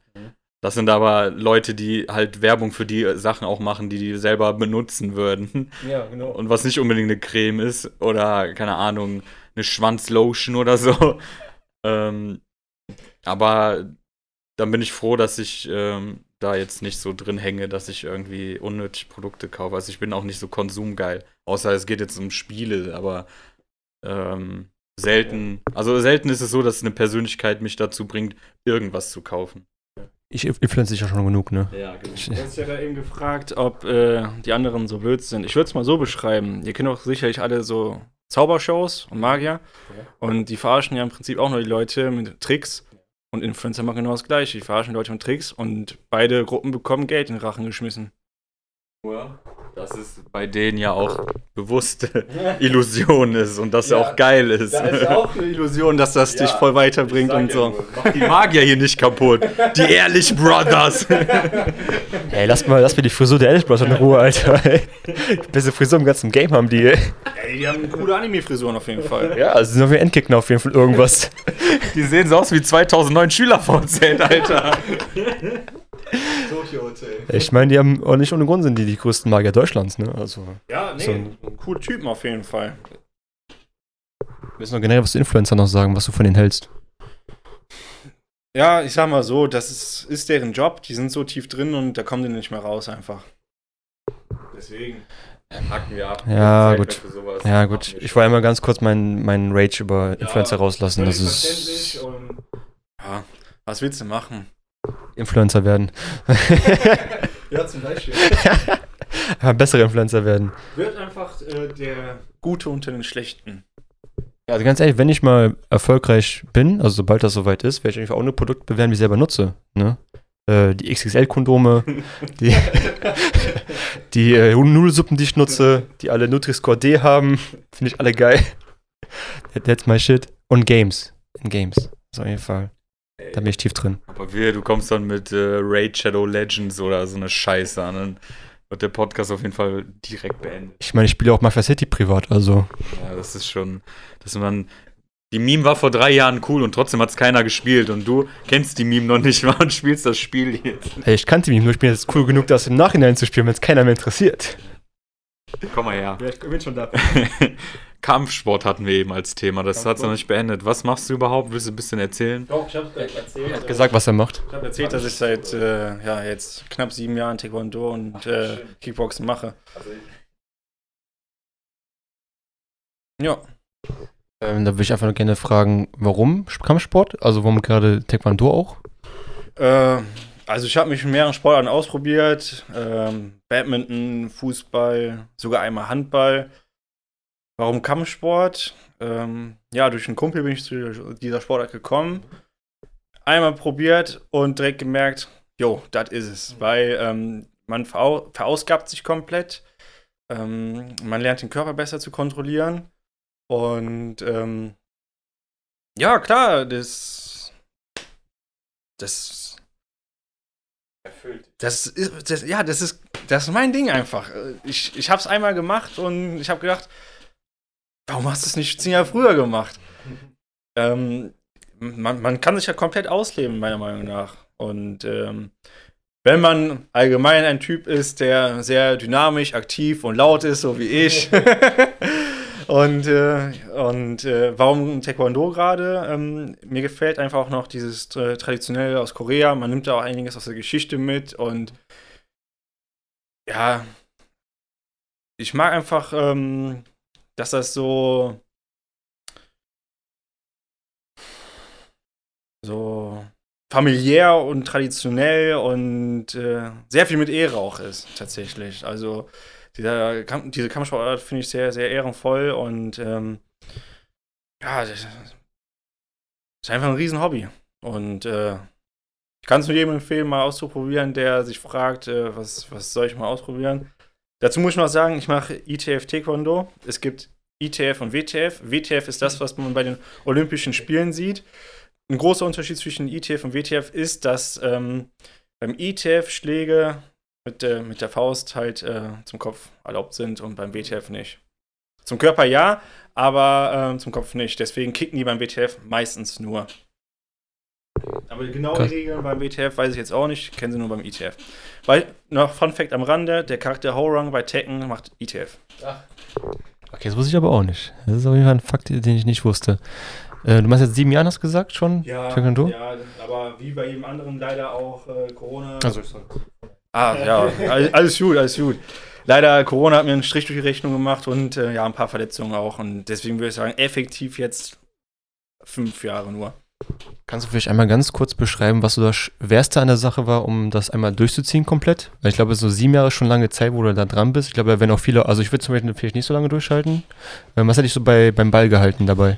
[0.63, 4.53] Das sind aber Leute, die halt Werbung für die Sachen auch machen, die die selber
[4.53, 5.71] benutzen würden.
[5.89, 6.31] Ja, genau.
[6.31, 9.23] Und was nicht unbedingt eine Creme ist oder, keine Ahnung,
[9.55, 11.19] eine Schwanzlotion oder so.
[11.83, 12.43] Ähm,
[13.25, 13.89] aber
[14.59, 18.05] dann bin ich froh, dass ich ähm, da jetzt nicht so drin hänge, dass ich
[18.05, 19.77] irgendwie unnötig Produkte kaufe.
[19.77, 21.25] Also ich bin auch nicht so konsumgeil.
[21.47, 23.27] Außer es geht jetzt um Spiele, aber
[24.05, 29.23] ähm, selten, also selten ist es so, dass eine Persönlichkeit mich dazu bringt, irgendwas zu
[29.23, 29.67] kaufen.
[30.33, 31.69] Ich influenze dich ja schon genug, ne?
[31.73, 32.15] Ja, genau.
[32.15, 35.45] Du hast ja da eben gefragt, ob äh, die anderen so blöd sind.
[35.45, 36.63] Ich würde es mal so beschreiben.
[36.63, 39.59] Ihr kennt doch sicherlich alle so Zaubershows und Magier.
[40.21, 42.87] Und die verarschen ja im Prinzip auch nur die Leute mit Tricks.
[43.33, 44.59] Und Influencer machen genau das Gleiche.
[44.59, 48.13] Die verarschen die Leute mit Tricks und beide Gruppen bekommen Geld in den Rachen geschmissen.
[49.75, 52.25] Das ist bei denen ja auch bewusste
[52.61, 54.75] Illusion ist und das ja, Ja, auch geil ist.
[55.09, 57.85] auch eine Illusion, dass das dich Ja, voll weiterbringt und so.
[57.97, 59.43] Mach die Magier hier nicht kaputt.
[59.77, 61.07] Die Ehrlich Brothers.
[62.33, 64.61] Ey, lass mal, lass mir die Frisur der Alice Bros in Ruhe, Alter.
[64.65, 64.83] ey.
[65.31, 66.99] Die beste Frisur im ganzen Game haben die, ey.
[67.47, 69.37] Ey, die haben coole Anime-Frisuren auf jeden Fall.
[69.37, 71.31] Ja, also sind noch wie Endgegner auf jeden Fall irgendwas.
[71.95, 74.73] Die sehen so aus wie 2009 Schüler VZ, Alter.
[76.51, 77.23] Tokyo Hotel.
[77.33, 80.13] Ich meine, die haben auch nicht ohne Grund sind die die größten Magier Deutschlands, ne?
[80.15, 81.05] Also, Ja, nee,
[81.43, 82.77] So coole Typen auf jeden Fall.
[84.59, 86.69] willst du noch generell was Influencer noch sagen, was du von denen hältst?
[88.57, 90.83] Ja, ich sag mal so, das ist, ist deren Job.
[90.83, 93.23] Die sind so tief drin und da kommen die nicht mehr raus einfach.
[94.57, 95.03] Deswegen.
[95.69, 96.25] Hacken wir ab.
[96.29, 97.01] Ja, gut.
[97.45, 97.97] Ja, gut.
[98.01, 101.05] Ich wollte einmal ganz kurz meinen meinen Rage über Influencer rauslassen.
[101.05, 102.39] Das ist verständlich und
[103.03, 103.25] ja,
[103.65, 104.47] was willst du machen?
[105.21, 105.91] Influencer werden.
[107.53, 108.15] Ja, zum Beispiel.
[109.57, 110.53] Bessere Influencer werden.
[110.77, 113.65] Wird einfach äh, der Gute unter den Schlechten.
[114.49, 117.97] Ja, also ganz ehrlich, wenn ich mal erfolgreich bin, also sobald das soweit ist, werde
[117.97, 119.55] ich einfach auch nur Produkte bewerben, die ich selber nutze.
[119.75, 119.99] Ne?
[120.49, 121.83] Äh, die XXL-Kondome,
[122.39, 122.55] die,
[124.15, 127.37] die äh, Nudelsuppen, die ich nutze, die alle Nutri-Score D haben,
[127.75, 128.39] finde ich alle geil.
[129.55, 130.29] That- That's my shit.
[130.49, 131.13] Und Games.
[131.43, 131.91] In Games.
[132.17, 132.71] Auf jeden Fall.
[133.33, 133.99] Da bin ich tief drin.
[134.07, 137.95] Aber wir, du kommst dann mit äh, Raid Shadow Legends oder so eine Scheiße an.
[137.95, 138.17] Dann
[138.69, 140.77] wird der Podcast auf jeden Fall direkt beendet.
[140.81, 142.67] Ich meine, ich spiele auch Mafia City privat, also.
[143.03, 143.83] Ja, das ist schon,
[144.21, 144.69] dass man.
[145.33, 148.29] Die Meme war vor drei Jahren cool und trotzdem hat es keiner gespielt und du
[148.49, 150.91] kennst die Meme noch nicht mal und spielst das Spiel jetzt.
[151.05, 153.47] Ey, ich kannte mich nur, ich bin jetzt cool genug, das im Nachhinein zu spielen,
[153.47, 154.59] wenn es keiner mehr interessiert.
[155.73, 156.19] Komm mal her.
[156.21, 156.91] Ja, ich bin schon da.
[158.03, 160.65] Kampfsport hatten wir eben als Thema, das hat es noch nicht beendet.
[160.65, 161.53] Was machst du überhaupt?
[161.53, 162.47] Willst du ein bisschen erzählen?
[162.47, 163.51] Doch, ich hab's gleich erzählt.
[163.51, 164.43] Er hat gesagt, was er macht.
[164.49, 168.59] Ich habe erzählt, dass ich seit äh, ja, jetzt knapp sieben Jahren Taekwondo und äh,
[168.81, 169.55] Kickboxen mache.
[173.21, 173.43] Ja.
[174.43, 177.23] Ähm, da würde ich einfach nur gerne fragen, warum Kampfsport?
[177.23, 178.79] Also warum gerade Taekwondo auch?
[179.57, 179.99] Äh,
[180.47, 182.65] also ich habe mich in mehreren Sportarten ausprobiert.
[182.75, 186.51] Ähm, Badminton, Fußball, sogar einmal Handball.
[187.61, 188.75] Warum Kampfsport?
[189.01, 192.25] Ähm, ja, durch einen Kumpel bin ich zu dieser Sportart gekommen.
[193.27, 195.29] Einmal probiert und direkt gemerkt,
[195.61, 196.59] jo, das ist es.
[196.59, 199.63] Weil ähm, man verau verausgabt sich komplett.
[200.33, 202.91] Ähm, man lernt den Körper besser zu kontrollieren.
[203.47, 204.75] Und ähm,
[205.99, 207.53] ja, klar, das.
[208.99, 209.57] Das.
[211.59, 214.31] Das ist, das, ja, das ist, das ist mein Ding einfach.
[214.65, 216.89] Ich, ich habe es einmal gemacht und ich habe gedacht,
[218.11, 219.79] warum hast du es nicht zehn Jahre früher gemacht?
[220.77, 221.35] ähm,
[221.79, 224.37] man, man kann sich ja komplett ausleben, meiner Meinung nach.
[224.57, 225.53] Und ähm,
[226.25, 230.89] wenn man allgemein ein Typ ist, der sehr dynamisch, aktiv und laut ist, so wie
[230.89, 231.31] ich.
[232.67, 236.07] und äh, und äh, warum Taekwondo gerade?
[236.11, 239.55] Ähm, mir gefällt einfach auch noch dieses äh, traditionelle aus Korea.
[239.55, 241.73] Man nimmt da auch einiges aus der Geschichte mit und
[243.49, 243.85] ja,
[245.39, 246.85] ich mag einfach, ähm,
[247.41, 248.39] dass das so
[252.65, 253.25] so
[253.73, 258.85] familiär und traditionell und äh, sehr viel mit Ehre auch ist, tatsächlich.
[258.85, 259.31] Also
[259.77, 263.41] dieser, diese Kampfsportart finde ich sehr, sehr ehrenvoll und ähm,
[264.63, 265.07] ja, das
[266.63, 267.49] ist einfach ein Riesen-Hobby.
[267.83, 272.71] Und äh, ich kann es nur jedem empfehlen, mal auszuprobieren, der sich fragt, äh, was,
[272.71, 273.91] was soll ich mal ausprobieren.
[274.41, 276.69] Dazu muss ich noch sagen, ich mache ITF Taekwondo.
[276.87, 277.31] Es gibt
[277.63, 278.63] ITF und WTF.
[278.65, 281.45] WTF ist das, was man bei den Olympischen Spielen sieht
[282.11, 285.11] ein großer Unterschied zwischen ITF und WTF ist, dass ähm,
[285.61, 287.03] beim ITF Schläge
[287.47, 291.39] mit, äh, mit der Faust halt äh, zum Kopf erlaubt sind und beim WTF nicht.
[292.05, 292.83] Zum Körper ja,
[293.15, 294.59] aber äh, zum Kopf nicht.
[294.59, 296.67] Deswegen kicken die beim WTF meistens nur.
[298.41, 301.01] Aber genau die Regeln beim WTF weiß ich jetzt auch nicht, kennen sie nur beim
[301.01, 301.37] ITF.
[301.85, 305.59] Weil, noch Fun Fact am Rande, der Charakter Horung bei Tekken macht ITF.
[305.85, 306.03] Ach.
[306.91, 307.93] Okay, das wusste ich aber auch nicht.
[308.07, 309.79] Das ist auf jeden Fall ein Fakt, den ich nicht wusste.
[310.45, 312.03] Äh, du machst jetzt sieben Jahre, hast du gesagt schon?
[312.05, 315.79] Ja, ja, aber wie bei jedem anderen leider auch äh, Corona.
[315.85, 316.01] Also,
[316.93, 317.43] ah, ja,
[317.93, 318.79] alles gut, alles gut.
[319.27, 322.09] Leider, Corona hat mir einen Strich durch die Rechnung gemacht und äh, ja, ein paar
[322.09, 322.79] Verletzungen auch.
[322.79, 324.79] Und deswegen würde ich sagen, effektiv jetzt
[325.63, 326.55] fünf Jahre nur.
[327.27, 330.47] Kannst du vielleicht einmal ganz kurz beschreiben, was so das Schwerste an der Sache war,
[330.47, 332.11] um das einmal durchzuziehen komplett?
[332.23, 334.49] Weil ich glaube, so sieben Jahre ist schon lange Zeit, wo du da dran bist.
[334.49, 337.05] Ich glaube, werden auch viele, also ich würde zum Beispiel vielleicht nicht so lange durchhalten.
[337.57, 339.37] Ähm, was hätte ich so bei, beim Ball gehalten dabei?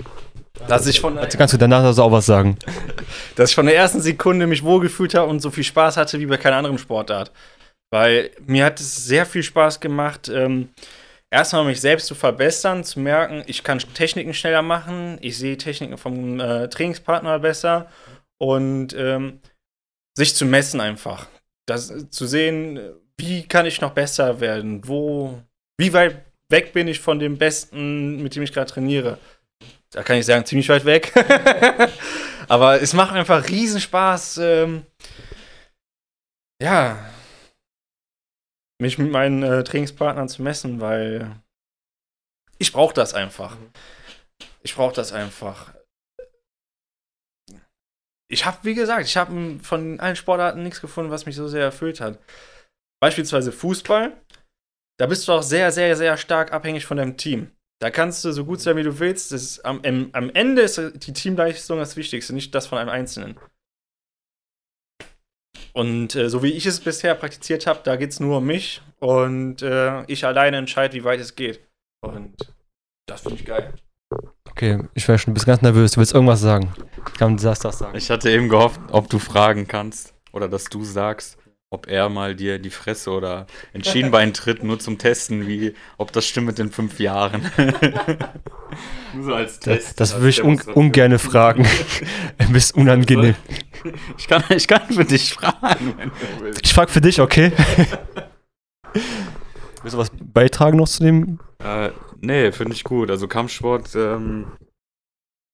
[0.69, 2.57] Dass ich von also kannst du danach also auch was sagen?
[3.37, 6.27] Dass ich von der ersten Sekunde mich wohlgefühlt habe und so viel Spaß hatte wie
[6.27, 7.31] bei keiner anderen Sportart.
[7.91, 10.71] Weil mir hat es sehr viel Spaß gemacht, ähm,
[11.33, 15.99] erstmal mich selbst zu verbessern, zu merken, ich kann Techniken schneller machen, ich sehe Techniken
[15.99, 17.91] vom äh, Trainingspartner besser
[18.39, 19.41] und ähm,
[20.17, 21.27] sich zu messen einfach.
[21.67, 22.81] Das, zu sehen,
[23.17, 25.43] wie kann ich noch besser werden, wo,
[25.79, 29.19] wie weit weg bin ich von dem Besten, mit dem ich gerade trainiere
[29.93, 31.13] da kann ich sagen, ziemlich weit weg.
[32.49, 34.87] Aber es macht einfach Riesenspaß, ähm,
[36.61, 36.99] ja,
[38.83, 41.41] mich mit meinen äh, Trainingspartnern zu messen, weil
[42.59, 43.57] ich brauche das einfach.
[44.63, 45.75] Ich brauche das einfach.
[48.31, 51.63] Ich habe, wie gesagt, ich habe von allen Sportarten nichts gefunden, was mich so sehr
[51.63, 52.19] erfüllt hat.
[53.01, 54.17] Beispielsweise Fußball.
[54.99, 57.51] Da bist du auch sehr, sehr, sehr stark abhängig von deinem Team.
[57.81, 59.33] Da kannst du so gut sein, wie du willst.
[59.33, 59.81] Ist, am,
[60.13, 63.39] am Ende ist die Teamleistung das Wichtigste, nicht das von einem Einzelnen.
[65.73, 68.83] Und äh, so wie ich es bisher praktiziert habe, da geht es nur um mich
[69.01, 71.61] und äh, ich alleine entscheide, wie weit es geht.
[72.03, 72.35] Und
[73.07, 73.73] das finde ich geil.
[74.51, 75.93] Okay, ich wäre schon ein bisschen ganz nervös.
[75.93, 76.75] Du willst irgendwas sagen?
[77.19, 77.97] Kann du das sagen?
[77.97, 81.39] Ich hatte eben gehofft, ob du fragen kannst oder dass du sagst,
[81.73, 86.13] ob er mal dir die Fresse oder ein Schienbein tritt, nur zum Testen, wie, ob
[86.13, 87.51] das stimmt mit den fünf Jahren.
[89.15, 89.99] nur so als Test.
[89.99, 91.67] Das, das würde ich un ungern fragen.
[92.39, 93.37] Ein bisschen unangenehm.
[94.19, 96.61] Ich kann, ich kann für dich fragen, wenn du willst.
[96.63, 97.53] Ich frage für dich, okay?
[99.83, 101.41] Willst du was beitragen noch zu dem?
[101.59, 103.11] Äh, nee, finde ich gut.
[103.11, 104.53] Also Kampfsport, ähm,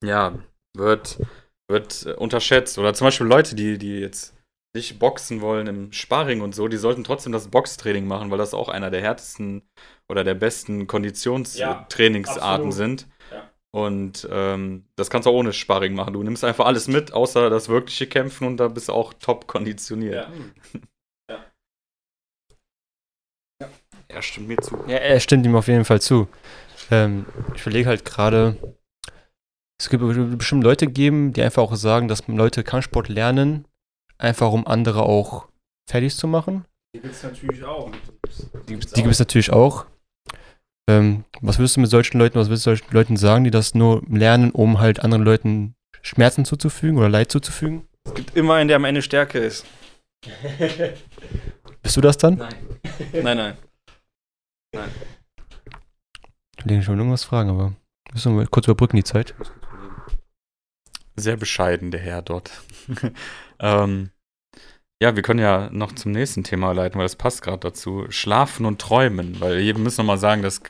[0.05, 0.37] ja,
[0.77, 1.21] wird,
[1.69, 2.77] wird unterschätzt.
[2.77, 4.35] Oder zum Beispiel Leute, die, die jetzt
[4.75, 8.55] nicht boxen wollen im Sparring und so, die sollten trotzdem das Boxtraining machen, weil das
[8.55, 9.63] auch einer der härtesten
[10.09, 13.07] oder der besten Konditionstrainingsarten ja, sind.
[13.33, 13.51] Ja.
[13.71, 16.15] Und ähm, das kannst du auch ohne Sparring machen.
[16.15, 19.47] Du nimmst einfach alles mit, außer das wirkliche Kämpfen und da bist du auch top
[19.47, 20.29] konditioniert.
[21.31, 21.45] Ja.
[23.61, 23.69] ja.
[24.09, 24.83] Er stimmt mir zu.
[24.87, 26.27] Ja, er stimmt ihm auf jeden Fall zu.
[26.91, 28.57] Ähm, ich überlege halt gerade,
[29.79, 30.03] es gibt
[30.39, 33.67] bestimmt Leute geben, die einfach auch sagen, dass Leute Kampfsport lernen,
[34.19, 35.49] einfach um andere auch
[35.89, 36.65] fertig zu machen.
[36.95, 37.91] Die gibt es natürlich auch.
[38.69, 39.87] Die, gibt es natürlich auch.
[40.89, 43.75] Ähm, was würdest du mit solchen Leuten, was würdest du solchen Leuten sagen, die das
[43.75, 47.87] nur lernen, um halt anderen Leuten Schmerzen zuzufügen oder Leid zuzufügen?
[48.05, 49.67] Es gibt immer einen, der am Ende stärker ist.
[51.83, 52.37] Bist du das dann?
[52.37, 52.55] Nein.
[53.23, 53.57] nein, nein.
[56.59, 57.75] Ich will schon irgendwas fragen, aber
[58.13, 59.35] müssen wir mal kurz überbrücken die Zeit.
[61.19, 62.51] Sehr bescheiden, der Herr dort.
[63.61, 64.11] ähm,
[65.01, 68.07] ja, wir können ja noch zum nächsten Thema leiten, weil das passt gerade dazu.
[68.09, 70.61] Schlafen und Träumen, weil wir müssen nochmal sagen, dass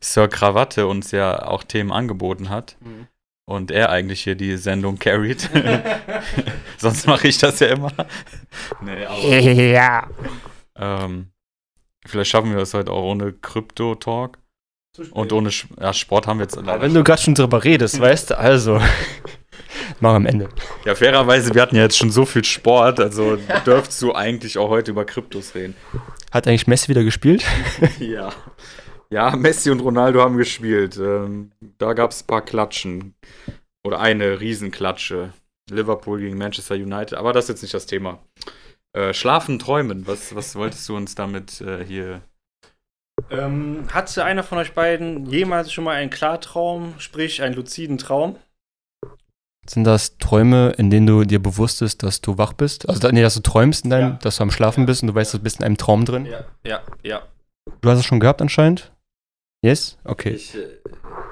[0.00, 2.76] Sir Krawatte uns ja auch Themen angeboten hat.
[2.80, 3.08] Mhm.
[3.48, 5.48] Und er eigentlich hier die Sendung carried.
[6.78, 7.92] Sonst mache ich das ja immer.
[8.80, 10.08] nee, aber, Ja.
[10.74, 11.28] ähm,
[12.04, 14.38] vielleicht schaffen wir das heute auch ohne Krypto-Talk.
[15.10, 18.00] Und ohne Sch ja, Sport haben wir jetzt Aber wenn du gerade schon drüber redest,
[18.00, 18.80] weißt du, also.
[20.00, 20.48] Mach am Ende.
[20.84, 24.68] Ja, fairerweise, wir hatten ja jetzt schon so viel Sport, also dürftest du eigentlich auch
[24.68, 25.74] heute über Kryptos reden.
[26.30, 27.44] Hat eigentlich Messi wieder gespielt?
[27.98, 28.30] Ja.
[29.08, 30.96] Ja, Messi und Ronaldo haben gespielt.
[30.96, 33.14] Ähm, da gab es ein paar Klatschen.
[33.86, 35.32] Oder eine Riesenklatsche.
[35.70, 37.14] Liverpool gegen Manchester United.
[37.14, 38.18] Aber das ist jetzt nicht das Thema.
[38.92, 40.06] Äh, Schlafen, träumen.
[40.06, 42.20] Was, was wolltest du uns damit äh, hier.
[43.30, 48.36] Ähm, hatte einer von euch beiden jemals schon mal einen Klartraum, sprich einen luziden Traum?
[49.68, 52.88] Sind das Träume, in denen du dir bewusst bist, dass du wach bist?
[52.88, 54.18] Also, nee, dass du träumst, in deinem, Ja.
[54.22, 56.26] dass du am Schlafen bist und du weißt, du bist in einem Traum drin?
[56.26, 57.22] Ja, ja, ja.
[57.80, 58.92] Du hast es schon gehabt anscheinend?
[59.62, 59.98] Yes?
[60.04, 60.30] Okay.
[60.30, 60.60] Ich, äh,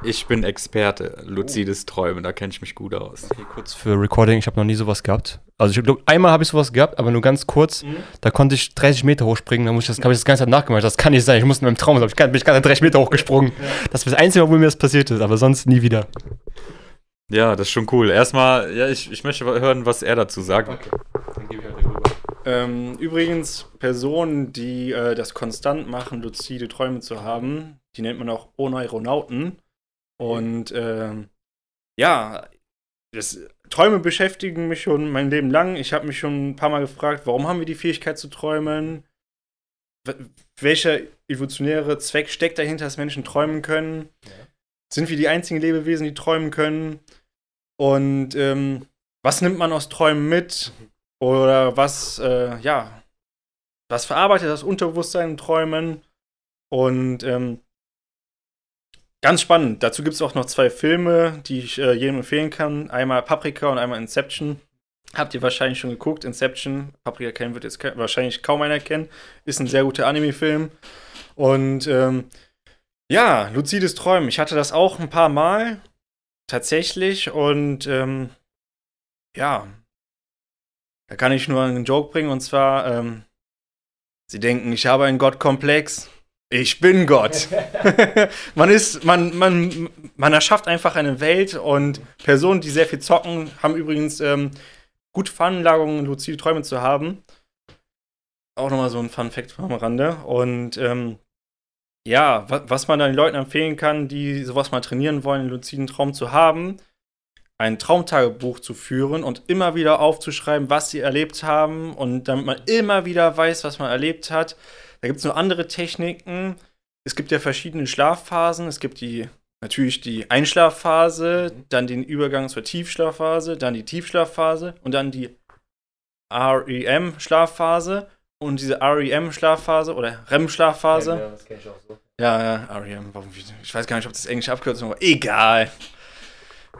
[0.02, 1.22] ich bin Experte.
[1.24, 3.24] Luzides Träumen, da kenne ich mich gut aus.
[3.30, 5.40] Okay, kurz für Recording, ich habe noch nie sowas gehabt.
[5.56, 7.84] Also ich glaube, einmal habe ich sowas gehabt, aber nur ganz kurz.
[7.84, 7.96] Mhm.
[8.20, 10.48] Da konnte ich 30 Meter hochspringen, da muss ich das, habe ich das ganze Zeit
[10.48, 10.82] nachgemacht.
[10.82, 12.08] Das kann nicht sein, ich muss in meinem Traum sein.
[12.08, 13.52] Ich kann, bin ich gerade 30 Meter hochgesprungen.
[13.92, 16.08] Das ist das Einzige, wo mir das passiert ist, aber sonst nie wieder.
[17.30, 18.10] Ja, das ist schon cool.
[18.10, 20.90] Erstmal, ja, ich, ich möchte hören, was er dazu sagt.
[21.34, 22.02] Dann gebe ich halt rüber.
[22.44, 28.28] Ähm, übrigens, Personen, die äh, das konstant machen, luzide Träume zu haben, die nennt man
[28.28, 29.58] auch Oneuronauten.
[30.20, 31.30] Und ähm,
[31.98, 32.46] ja,
[33.14, 35.76] das, Träume beschäftigen mich schon mein Leben lang.
[35.76, 39.04] Ich habe mich schon ein paar Mal gefragt, warum haben wir die Fähigkeit zu träumen?
[40.06, 40.26] W-
[40.60, 44.10] Welcher evolutionäre Zweck steckt dahinter, dass Menschen träumen können?
[44.94, 47.00] Sind wir die einzigen Lebewesen, die träumen können?
[47.76, 48.86] Und ähm,
[49.24, 50.70] was nimmt man aus Träumen mit?
[51.20, 53.02] Oder was, äh, ja,
[53.88, 56.02] was verarbeitet das Unterbewusstsein in Träumen?
[56.70, 57.58] Und ähm,
[59.20, 59.82] ganz spannend.
[59.82, 62.88] Dazu gibt es auch noch zwei Filme, die ich äh, jedem empfehlen kann.
[62.88, 64.60] Einmal Paprika und einmal Inception.
[65.12, 66.94] Habt ihr wahrscheinlich schon geguckt, Inception.
[67.02, 69.08] Paprika kennen wird jetzt wahrscheinlich kaum einer kennen.
[69.44, 70.70] Ist ein sehr guter Anime-Film.
[71.34, 72.28] Und ähm,
[73.10, 74.28] ja, luzides Träumen.
[74.28, 75.80] Ich hatte das auch ein paar Mal.
[76.46, 77.30] Tatsächlich.
[77.30, 78.30] Und ähm,
[79.36, 79.66] ja,
[81.08, 83.24] da kann ich nur einen Joke bringen und zwar, ähm,
[84.30, 86.10] sie denken, ich habe einen Gottkomplex.
[86.50, 87.48] Ich bin Gott.
[88.54, 93.50] man ist, man, man, man erschafft einfach eine Welt und Personen, die sehr viel zocken,
[93.62, 94.50] haben übrigens ähm,
[95.12, 97.24] gute Veranlagungen, luzide Träume zu haben.
[98.56, 100.16] Auch nochmal so ein Fun Fact am Rande.
[100.16, 101.18] Und ähm,
[102.06, 105.50] ja, wa was man dann den Leuten empfehlen kann, die sowas mal trainieren wollen, einen
[105.50, 106.76] luziden Traum zu haben,
[107.58, 112.60] ein Traumtagebuch zu führen und immer wieder aufzuschreiben, was sie erlebt haben und damit man
[112.66, 114.56] immer wieder weiß, was man erlebt hat.
[115.00, 116.56] Da gibt es noch andere Techniken.
[117.04, 118.66] Es gibt ja verschiedene Schlafphasen.
[118.66, 119.28] Es gibt die
[119.62, 125.30] natürlich die Einschlafphase, dann den Übergang zur Tiefschlafphase, dann die Tiefschlafphase und dann die
[126.30, 128.08] REM-Schlafphase.
[128.44, 131.30] Und diese REM-Schlafphase oder REM-Schlafphase.
[131.32, 131.98] das kenne ich auch so.
[132.20, 133.12] Ja, ja, REM.
[133.62, 135.00] Ich weiß gar nicht, ob das englische Abkürzung war.
[135.00, 135.70] Egal.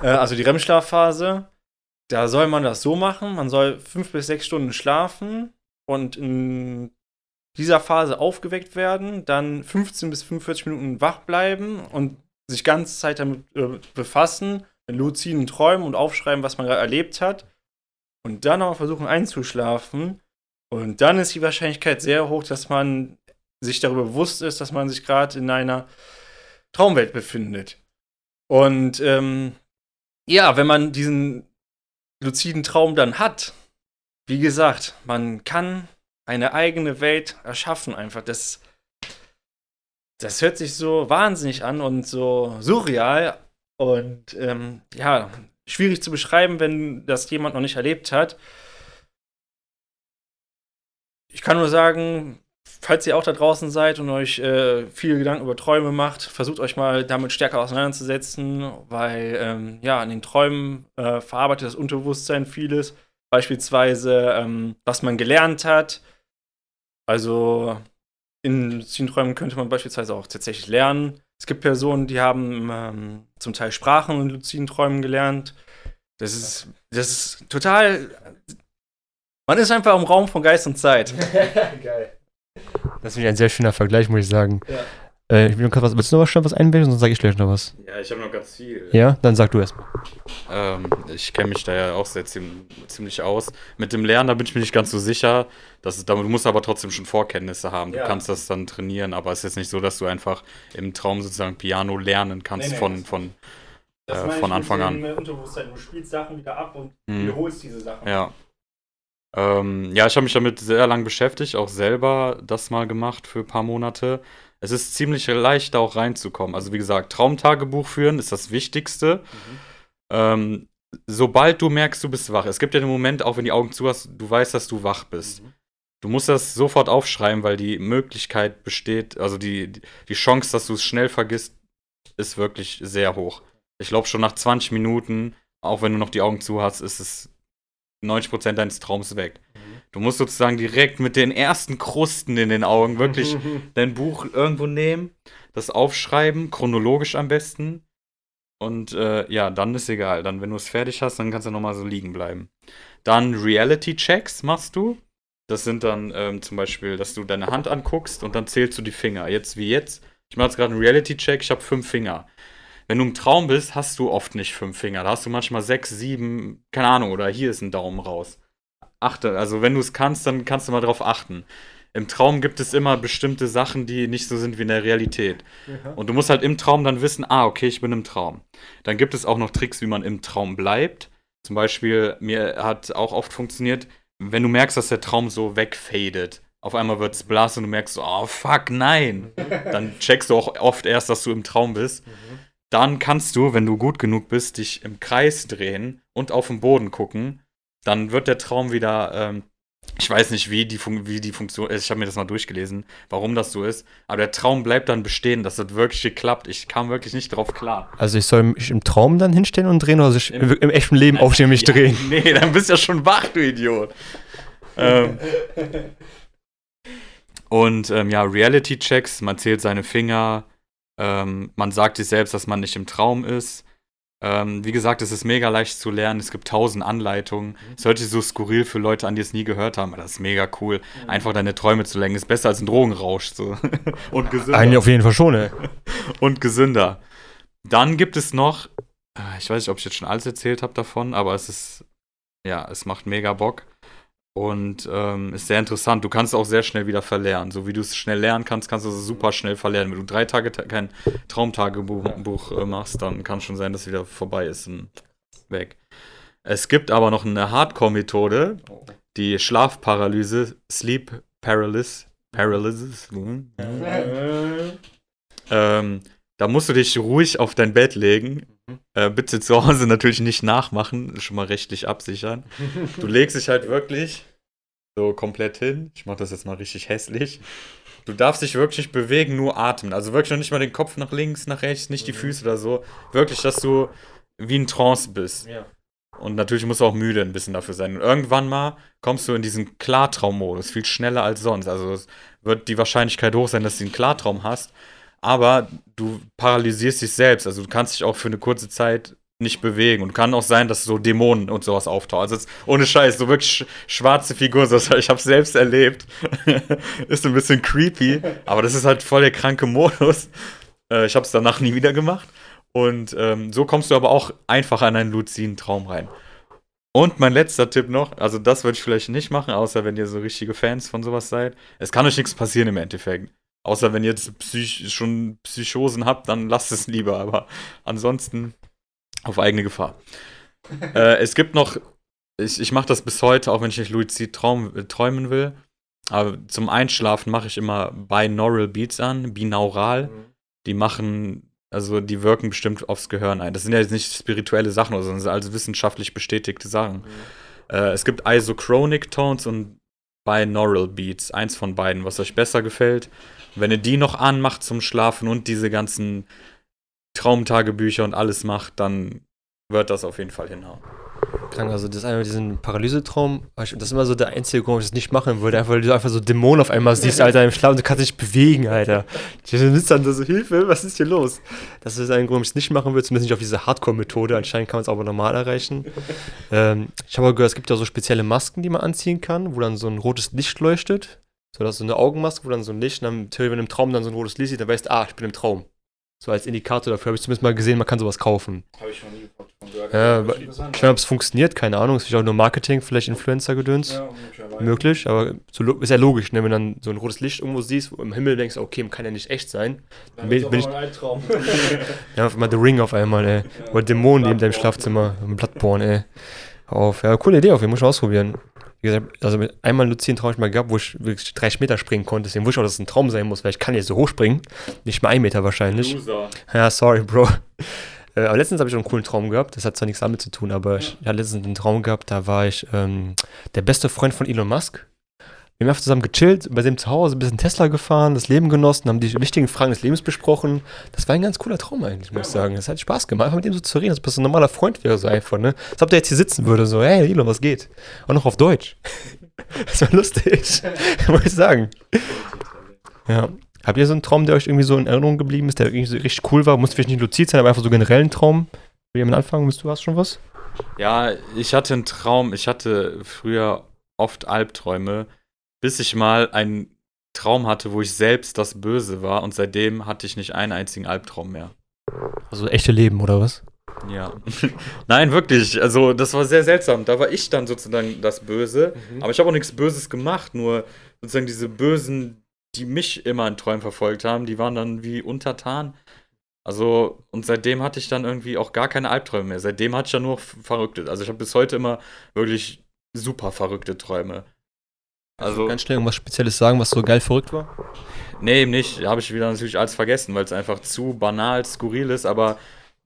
[0.03, 1.49] Äh, also die REM-Schlafphase,
[2.09, 3.35] da soll man das so machen.
[3.35, 5.55] Man soll fünf bis sechs Stunden schlafen
[5.87, 6.91] und in
[7.57, 12.19] dieser Phase aufgeweckt werden, dann 15 bis 45 Minuten wach bleiben und
[12.51, 17.21] sich ganze Zeit damit äh, befassen, mit luziden Träumen und aufschreiben, was man gerade erlebt
[17.21, 17.47] hat.
[18.27, 20.21] Und dann noch versuchen einzuschlafen.
[20.73, 23.19] Und dann ist die Wahrscheinlichkeit sehr hoch, dass man
[23.61, 25.89] sich darüber bewusst ist, dass man sich gerade in einer
[26.73, 27.79] Traumwelt befindet.
[28.51, 29.55] Und ähm,
[30.29, 31.47] ja, wenn man diesen
[32.23, 33.53] luziden Traum dann hat,
[34.27, 35.89] wie gesagt, man kann
[36.27, 38.23] eine eigene Welt erschaffen einfach.
[38.23, 38.61] Das,
[40.19, 43.39] das hört sich so wahnsinnig an und so surreal
[43.77, 45.31] und ähm, ja,
[45.67, 48.39] schwierig zu beschreiben, wenn das jemand noch nicht erlebt hat.
[51.35, 52.39] Ich kann nur sagen,
[52.81, 56.61] falls ihr auch da draußen seid und euch äh, viele Gedanken über Träume macht, versucht
[56.61, 62.47] euch mal damit stärker auseinanderzusetzen, weil ähm, ja, in den Träumen äh, verarbeitet das Unterbewusstsein
[62.47, 62.95] vieles.
[63.31, 66.03] Beispielsweise, ähm, was man gelernt hat.
[67.07, 67.81] Also
[68.43, 71.21] in luziden Träumen könnte man beispielsweise auch tatsächlich lernen.
[71.41, 75.53] Es gibt Personen, die haben ähm, zum Teil Sprachen in luziden Träumen gelernt.
[76.19, 78.09] Das ist, das ist total.
[79.47, 81.13] Man ist einfach im Raum von Geist und Zeit.
[81.83, 82.17] Geil.
[83.03, 84.61] Das finde ich ein sehr schöner Vergleich, muss ich sagen.
[84.69, 84.79] Ja.
[85.37, 87.19] Äh, ich will noch was, willst du noch was, schon was einbilden, sonst sage ich
[87.19, 87.75] gleich noch was.
[87.87, 88.89] Ja, ich habe noch ganz viel.
[88.93, 89.19] Ja?
[89.23, 89.87] Dann sag du erstmal.
[90.51, 93.51] Ähm, ich kenne mich da ja auch sehr ziem- ziemlich aus.
[93.77, 95.47] Mit dem Lernen, da bin ich mir nicht ganz so sicher.
[95.83, 97.93] Das ist, du musst aber trotzdem schon Vorkenntnisse haben.
[97.93, 98.07] Du Ja.
[98.07, 100.43] kannst das dann trainieren, aber es ist jetzt nicht so, dass du einfach
[100.75, 103.35] im Traum sozusagen Piano lernen kannst Nee, nee, von, das- von
[104.07, 105.03] Das Äh, meine ich von mit Anfang an.
[105.03, 105.71] dem, Unterbewusstsein.
[105.71, 107.23] Du spielst Sachen wieder ab und Hm.
[107.23, 108.07] wiederholst diese Sachen.
[108.07, 108.31] Ja.
[109.37, 113.41] Ähm, ja, ich habe mich damit sehr lang beschäftigt, auch selber das mal gemacht für
[113.41, 114.23] ein paar Monate.
[114.61, 116.55] Es ist ziemlich leicht, da auch reinzukommen.
[116.55, 119.17] Also wie gesagt, Traumtagebuch führen ist das Wichtigste.
[119.17, 119.59] Mhm.
[120.13, 120.69] Ähm,
[121.07, 123.73] sobald du merkst, du bist wach, es gibt ja den Moment, auch wenn die Augen
[123.73, 125.43] zu hast, du weißt, dass du wach bist.
[125.43, 125.53] Mhm.
[126.01, 129.73] Du musst das sofort aufschreiben, weil die Möglichkeit besteht, also die,
[130.09, 131.57] die Chance, dass du es schnell vergisst,
[132.17, 133.43] ist wirklich sehr hoch.
[133.81, 137.01] Ich glaube, schon nach 20 Minuten, auch wenn du noch die Augen zu hast, ist
[137.01, 137.34] es
[138.05, 139.41] 90% deines Traums weg.
[139.93, 143.37] Du musst sozusagen direkt mit den ersten Krusten in den Augen wirklich
[143.75, 145.11] dein Buch irgendwo nehmen,
[145.53, 147.85] das aufschreiben, chronologisch am besten.
[148.61, 150.23] Und äh, ja, dann ist egal.
[150.23, 152.49] Dann, wenn du es fertig hast, dann kannst du nochmal so liegen bleiben.
[153.05, 154.99] Dann Reality-Checks machst du.
[155.47, 158.83] Das sind dann ähm, zum Beispiel, dass du deine Hand anguckst und dann zählst du
[158.83, 159.29] die Finger.
[159.29, 160.03] Jetzt wie jetzt.
[160.31, 162.27] Ich mache jetzt gerade einen Reality-Check, ich habe fünf Finger.
[162.87, 165.05] Wenn du im Traum bist, hast du oft nicht fünf Finger.
[165.05, 168.39] Da hast du manchmal sechs, sieben, keine Ahnung, oder hier ist ein Daumen raus.
[169.01, 171.45] Achte, also wenn du es kannst, dann kannst du mal drauf achten.
[171.93, 175.45] Im Traum gibt es immer bestimmte Sachen, die nicht so sind wie in der Realität.
[175.97, 178.41] Und du musst halt im Traum dann wissen, ah, okay, ich bin im Traum.
[178.83, 181.11] Dann gibt es auch noch Tricks, wie man im Traum bleibt.
[181.45, 183.87] Zum Beispiel, mir hat auch oft funktioniert,
[184.19, 186.43] wenn du merkst, dass der Traum so wegfadet.
[186.61, 189.33] Auf einmal wird es blass und du merkst so, oh fuck, nein.
[189.71, 192.05] Dann checkst du auch oft erst, dass du im Traum bist.
[192.71, 196.61] Dann kannst du, wenn du gut genug bist, dich im Kreis drehen und auf den
[196.61, 197.43] Boden gucken.
[197.85, 199.43] Dann wird der Traum wieder, ähm,
[199.99, 201.85] ich weiß nicht, wie die, Fun wie die Funktion ist.
[201.85, 203.87] Ich habe mir das mal durchgelesen, warum das so ist.
[204.09, 205.43] Aber der Traum bleibt dann bestehen.
[205.43, 206.49] Das hat wirklich geklappt.
[206.49, 207.93] Ich kam wirklich nicht drauf klar.
[207.99, 210.59] Also ich soll mich im Traum dann hinstellen und drehen oder soll ich im, Im-
[210.61, 211.97] im echten Leben aufstehen und mich Ja, drehen?
[212.09, 213.95] Nee, dann bist du ja schon wach, du Idiot.
[214.79, 215.19] ähm,
[217.49, 220.45] und ähm, ja, Reality-Checks, man zählt seine Finger,
[220.99, 223.65] ähm, man sagt sich selbst, dass man nicht im Traum ist.
[224.23, 227.59] Ähm, wie gesagt, es ist mega leicht zu lernen, es gibt tausend Anleitungen.
[227.77, 230.13] Es hört sich so skurril für Leute an, die es nie gehört haben, aber das
[230.13, 230.81] ist mega cool.
[231.07, 233.35] Einfach deine Träume zu lenken, ist besser als ein Drogenrausch.
[233.35, 233.59] So.
[234.13, 235.51] Und gesünder Eigentlich auf jeden Fall schon, ey.
[236.21, 237.03] und gesünder.
[237.69, 238.67] Dann gibt es noch,
[239.19, 241.85] äh, ich weiß nicht, ob ich jetzt schon alles erzählt habe davon, aber es ist,
[242.47, 243.67] ja, es macht mega Bock
[244.37, 246.05] und ähm, ist sehr interessant.
[246.05, 247.53] Du kannst auch sehr schnell wieder verlernen.
[247.53, 249.93] So wie du es schnell lernen kannst, kannst du es super schnell verlernen.
[249.93, 250.91] Wenn du drei Tage ta kein
[251.29, 254.91] Traumtagebuch Buch, äh, machst, dann kann schon sein, dass es wieder vorbei ist und
[255.49, 255.77] weg.
[256.43, 258.59] Es gibt aber noch eine Hardcore-Methode,
[259.17, 263.53] die Schlafparalyse, Sleep Paralysis, Paralysis, hm,
[265.51, 266.01] ähm,
[266.39, 268.47] da musst du dich ruhig auf dein Bett legen.
[268.95, 272.45] Äh, bitte zu Hause natürlich nicht nachmachen, schon mal rechtlich absichern.
[272.99, 274.25] Du legst dich halt wirklich
[274.97, 275.91] so komplett hin.
[275.95, 277.41] Ich mach das jetzt mal richtig hässlich.
[278.05, 279.93] Du darfst dich wirklich bewegen, nur atmen.
[279.93, 282.57] Also wirklich noch nicht mal den Kopf nach links, nach rechts, nicht die Füße oder
[282.57, 282.85] so.
[283.13, 283.89] Wirklich, dass du
[284.39, 285.47] wie in Trance bist.
[285.47, 285.67] Ja.
[286.19, 287.97] Und natürlich musst du auch müde ein bisschen dafür sein.
[287.97, 291.67] Und irgendwann mal kommst du in diesen Klartraummodus, viel schneller als sonst.
[291.67, 292.07] Also es
[292.43, 294.73] wird die Wahrscheinlichkeit hoch sein, dass du einen Klartraum hast.
[295.25, 297.47] Aber du paralysierst dich selbst.
[297.47, 300.03] Also du kannst dich auch für eine kurze Zeit nicht bewegen.
[300.03, 302.23] Und kann auch sein, dass so Dämonen und sowas auftauchen.
[302.23, 304.67] Also jetzt, ohne Scheiß, so wirklich sch schwarze Figur.
[304.67, 306.07] So, ich habe selbst erlebt.
[307.09, 308.21] ist ein bisschen creepy.
[308.45, 310.29] Aber das ist halt voll der kranke Modus.
[310.93, 312.29] Äh, ich habe es danach nie wieder gemacht.
[312.73, 316.07] Und ähm, so kommst du aber auch einfach an einen luziden Traum rein.
[316.93, 320.07] Und mein letzter Tipp noch, also das würde ich vielleicht nicht machen, außer wenn ihr
[320.07, 321.57] so richtige Fans von sowas seid.
[321.79, 323.33] Es kann euch nichts passieren im Endeffekt.
[323.65, 327.19] Außer wenn ihr jetzt Psych schon Psychosen habt, dann lasst es lieber.
[327.19, 327.47] Aber
[327.83, 328.55] ansonsten
[329.25, 329.97] auf eigene Gefahr.
[330.95, 331.79] äh, es gibt noch,
[332.39, 335.55] ich, ich mache das bis heute, auch wenn ich nicht luzid traum, äh, träumen will.
[336.11, 340.11] Aber zum Einschlafen mache ich immer Binaural Beats an, binaural.
[340.67, 343.55] Die machen, also die wirken bestimmt aufs Gehirn ein.
[343.55, 347.05] Das sind ja jetzt nicht spirituelle Sachen, sondern sind also wissenschaftlich bestätigte Sachen.
[347.71, 349.79] Äh, es gibt Isochronic Tones und
[350.27, 351.31] Binaural Beats.
[351.31, 353.09] Eins von beiden, was euch besser gefällt.
[353.57, 356.27] Wenn ihr die noch anmacht zum Schlafen und diese ganzen
[357.17, 359.21] Traumtagebücher und alles macht, dann
[359.71, 360.81] wird das auf jeden Fall hinhauen.
[361.51, 363.45] Krank, also das ist einmal diesen Paralysetraum.
[363.57, 365.59] Das ist immer so der einzige Grund, warum ich das nicht machen würde.
[365.59, 368.03] Einfach, weil du einfach so Dämonen auf einmal siehst, Alter, im Schlaf und du kannst
[368.03, 369.05] dich bewegen, Alter.
[369.49, 371.41] Du sitzt dann so, Hilfe, was ist hier los?
[371.81, 374.37] Das ist ein Grund, warum ich es nicht machen würde, zumindest nicht auf diese Hardcore-Methode.
[374.37, 375.87] Anscheinend kann man es aber normal erreichen.
[376.51, 379.61] Ähm, ich habe gehört, es gibt ja so spezielle Masken, die man anziehen kann, wo
[379.61, 381.21] dann so ein rotes Licht leuchtet.
[381.57, 383.63] So, das ist so eine Augenmaske, wo dann so ein Licht, und dann, wenn du
[383.63, 385.33] im Traum dann so ein rotes Licht siehst, dann weißt du, ah, ich bin im
[385.33, 385.65] Traum.
[386.19, 388.65] So als Indikator dafür habe ich zumindest mal gesehen, man kann sowas kaufen.
[388.81, 389.93] Habe ich schon nie von gehört.
[389.93, 391.97] Ja, ich weiß nicht, ob es funktioniert, keine Ahnung.
[391.97, 393.93] Ist vielleicht auch nur Marketing, vielleicht Influencer-Gedöns.
[393.93, 394.09] Ja.
[394.61, 396.43] Möglich, aber so, ist ja logisch, ne?
[396.43, 399.05] wenn du dann so ein rotes Licht irgendwo siehst, wo im Himmel denkst, okay, kann
[399.05, 399.83] ja nicht echt sein.
[400.17, 401.23] Dann Bin- wird's bin ich- mal ein Albtraum.
[402.17, 403.43] Ja, auf einmal The Ring auf einmal, ey.
[403.73, 405.15] Oder Dämonen neben deinem Schlafzimmer.
[405.23, 406.05] Ein Bloodborne, ey.
[406.69, 407.03] Hör Auf.
[407.03, 408.35] Ja, coole Idee auf jeden Fall, muss ich ausprobieren.
[408.85, 411.79] Wie gesagt, also mit einmal luziden Traum ich mal gehabt, wo ich wirklich 30 Meter
[411.79, 412.29] springen konnte.
[412.29, 413.97] Deswegen wusste ich auch, dass es ein Traum sein muss, weil ich kann jetzt so
[413.97, 414.43] hoch springen.
[414.85, 415.95] Nicht mal einen Meter wahrscheinlich.
[415.95, 416.29] Loser.
[416.53, 417.29] Ja, sorry, Bro.
[418.17, 419.57] Äh, aber letztens habe ich schon einen coolen Traum gehabt.
[419.57, 422.29] Das hat zwar nichts damit zu tun, aber ich hatte letztens einen Traum gehabt, da
[422.29, 423.17] war ich ähm,
[423.57, 424.87] der beste Freund von Elon Musk.
[425.59, 428.49] Wir haben einfach zusammen gechillt, bei dem zu Hause ein bisschen Tesla gefahren, das Leben
[428.49, 430.63] genossen, haben die wichtigen Fragen des Lebens besprochen.
[430.91, 432.57] Das war ein ganz cooler Traum eigentlich, muss ich sagen.
[432.57, 434.49] Das hat Spaß gemacht, einfach mit ihm so zu reden, als ob das ein normaler
[434.49, 435.55] Freund wäre, so einfach, ne?
[435.71, 437.69] Als ob der jetzt hier sitzen würde, so, hey Elon, was geht?
[438.09, 438.77] Auch noch auf Deutsch.
[439.67, 440.63] das war lustig,
[441.09, 441.71] muss ich sagen.
[443.07, 443.29] Ja.
[443.65, 445.87] Habt ihr so einen Traum, der euch irgendwie so in Erinnerung geblieben ist, der irgendwie
[445.87, 446.57] so richtig cool war?
[446.57, 448.49] Muss vielleicht nicht luzid sein, aber einfach so generell ein Traum?
[448.93, 449.47] Will jemand anfangen?
[449.47, 450.19] Bist du hast schon was?
[450.79, 452.35] Ja, ich hatte einen Traum.
[452.35, 453.65] Ich hatte früher
[453.97, 455.07] oft Albträume,
[455.65, 456.77] bis ich mal einen
[457.15, 460.85] Traum hatte, wo ich selbst das Böse war und seitdem hatte ich nicht einen einzigen
[460.85, 461.53] Albtraum mehr.
[462.31, 463.43] Also echte Leben, oder was?
[463.89, 464.13] Ja.
[464.89, 465.63] Nein, wirklich.
[465.63, 466.85] Also, das war sehr seltsam.
[466.85, 468.75] Da war ich dann sozusagen das Böse.
[469.01, 470.35] Aber ich habe auch nichts Böses gemacht.
[470.35, 470.67] Nur
[471.01, 472.23] sozusagen diese Bösen,
[472.57, 475.73] die mich immer in Träumen verfolgt haben, die waren dann wie untertan.
[476.45, 479.41] Also, und seitdem hatte ich dann irgendwie auch gar keine Albträume mehr.
[479.41, 480.91] Seitdem hatte ich dann nur verrückte.
[480.91, 481.79] Also, ich habe bis heute immer
[482.13, 482.63] wirklich
[482.93, 484.25] super verrückte Träume.
[485.17, 487.57] Also, Ganz schnell irgendwas Spezielles sagen, was so geil verrückt war?
[488.21, 488.85] Nee, eben nicht.
[488.85, 492.39] Habe ich wieder natürlich alles vergessen, weil es einfach zu banal, skurril ist, aber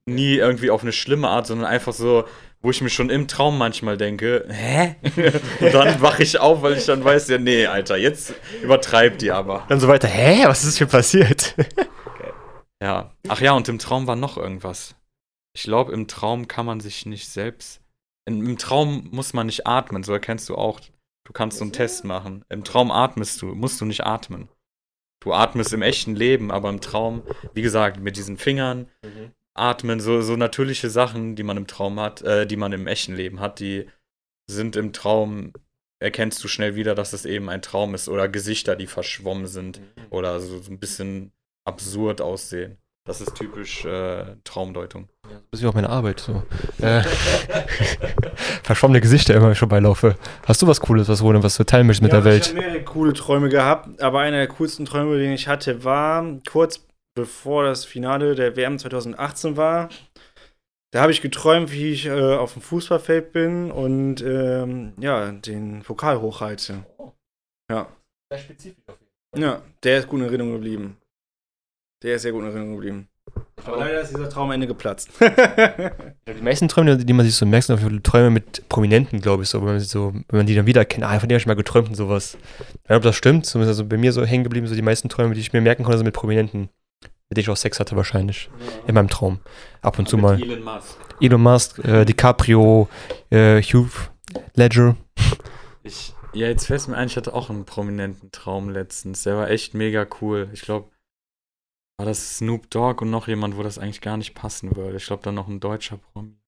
[0.05, 2.25] nie irgendwie auf eine schlimme Art, sondern einfach so,
[2.61, 4.95] wo ich mir schon im Traum manchmal denke, hä?
[5.59, 9.31] Und dann wache ich auf, weil ich dann weiß, ja, nee, Alter, jetzt übertreibt die
[9.31, 9.65] aber.
[9.69, 10.45] Dann so weiter, hä?
[10.45, 11.55] Was ist hier passiert?
[12.81, 13.11] Ja.
[13.27, 14.95] Ach ja, und im Traum war noch irgendwas.
[15.53, 17.81] Ich glaube, im Traum kann man sich nicht selbst.
[18.25, 20.79] In, Im Traum muss man nicht atmen, so erkennst du auch.
[21.29, 22.43] Du kannst so einen Test machen.
[22.49, 24.49] Im Traum atmest du, musst du nicht atmen.
[25.21, 27.21] Du atmest im echten Leben, aber im Traum,
[27.53, 28.89] wie gesagt, mit diesen Fingern,
[29.53, 33.15] atmen, so, so natürliche Sachen, die man im Traum hat, äh, die man im echten
[33.15, 33.87] Leben hat, die
[34.49, 35.53] sind im Traum,
[36.01, 39.81] erkennst du schnell wieder, dass es eben ein Traum ist oder Gesichter, die verschwommen sind
[40.09, 41.31] oder so, so ein bisschen
[41.63, 42.79] absurd aussehen.
[43.05, 45.09] Das ist typisch äh, Traumdeutung.
[45.51, 46.21] Das ist wie auf meine Arbeit.
[46.21, 46.41] So.
[48.69, 50.15] Verschwommene Gesichter immer schon beilaufe.
[50.45, 52.49] Hast du was Cooles, was, Rune, was du teilen möchtest mit ja, der Ich Welt?
[52.49, 56.85] habe mehrere coole Träume gehabt, aber einer der coolsten Träume, den ich hatte, war kurz
[57.15, 59.89] bevor das Finale der WM 2018 war.
[60.93, 65.81] Da habe ich geträumt, wie ich äh, auf dem Fußballfeld bin und ähm, ja, den
[65.81, 66.85] Pokal hochhalte.
[67.71, 67.87] Ja.
[69.35, 70.97] Ja, der ist gut in Erinnerung geblieben.
[72.03, 73.07] Der ist sehr gut in Erinnerung geblieben.
[73.65, 75.09] Aber leider ist dieser Traum am Ende geplatzt.
[75.19, 79.21] Die meisten Träume, die man sich so merkt, sind auf jeden Fall Träume mit Prominenten,
[79.21, 81.03] glaube ich, so, wenn man, sie so, wenn man die dann wieder kennt.
[81.03, 82.37] Ah, von dem habe ich mal geträumt und sowas.
[82.59, 84.81] Ich weiß nicht, ob das stimmt, zumindest also bei mir so hängen geblieben, so die
[84.81, 86.69] meisten Träume, die ich mir merken konnte, sind mit Prominenten.
[87.29, 88.49] Mit denen ich auch Sex hatte wahrscheinlich.
[88.87, 89.39] In meinem Traum.
[89.81, 90.41] Ab und zu mal.
[90.41, 90.97] Elon Musk.
[91.21, 92.89] Elon Musk, äh, DiCaprio,
[93.29, 94.09] äh, Hugh
[94.55, 94.95] Ledger.
[95.83, 99.23] Ich, ja, jetzt fällt mir ein, ich hatte auch einen prominenten Traum letztens.
[99.23, 100.49] Der war echt mega cool.
[100.53, 100.89] Ich glaube,
[101.99, 104.95] war das Snoop Dogg und noch jemand, wo das eigentlich gar nicht passen würde.
[104.95, 106.39] Ich glaube, dann noch ein deutscher Promi.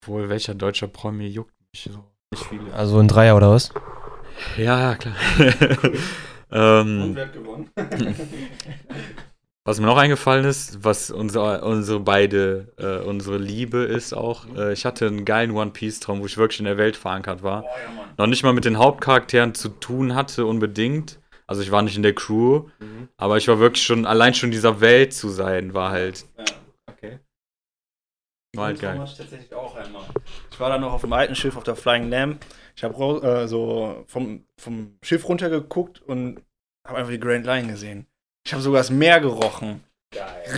[0.00, 2.04] Obwohl, welcher deutscher Promi juckt mich so?
[2.30, 2.72] Nicht viele.
[2.72, 3.72] Also ein Dreier oder was?
[4.56, 5.16] Ja, ja, klar.
[6.52, 7.68] ähm, wer hat gewonnen?
[9.64, 14.72] was mir noch eingefallen ist, was unser, unsere beide, äh, unsere Liebe ist auch, äh,
[14.72, 17.64] ich hatte einen geilen One Piece Traum, wo ich wirklich in der Welt verankert war.
[17.64, 18.04] Oh, ja.
[18.18, 21.18] Noch nicht mal mit den Hauptcharakteren zu tun hatte unbedingt.
[21.48, 22.68] Also ich war nicht in der Crew,
[23.16, 26.44] aber ich war wirklich schon, allein schon in dieser Welt zu sein, war halt, Ja,
[26.90, 27.18] okay.
[28.56, 29.00] war halt geil.
[29.04, 30.04] ich tatsächlich auch einmal.
[30.50, 32.44] Ich war dann noch auf dem alten Schiff auf der Flying Lamb.
[32.74, 36.42] Ich habe äh, so vom, vom Schiff runtergeguckt und
[36.86, 38.06] habe einfach die Grand Line gesehen.
[38.44, 39.82] Ich habe sogar das Meer gerochen.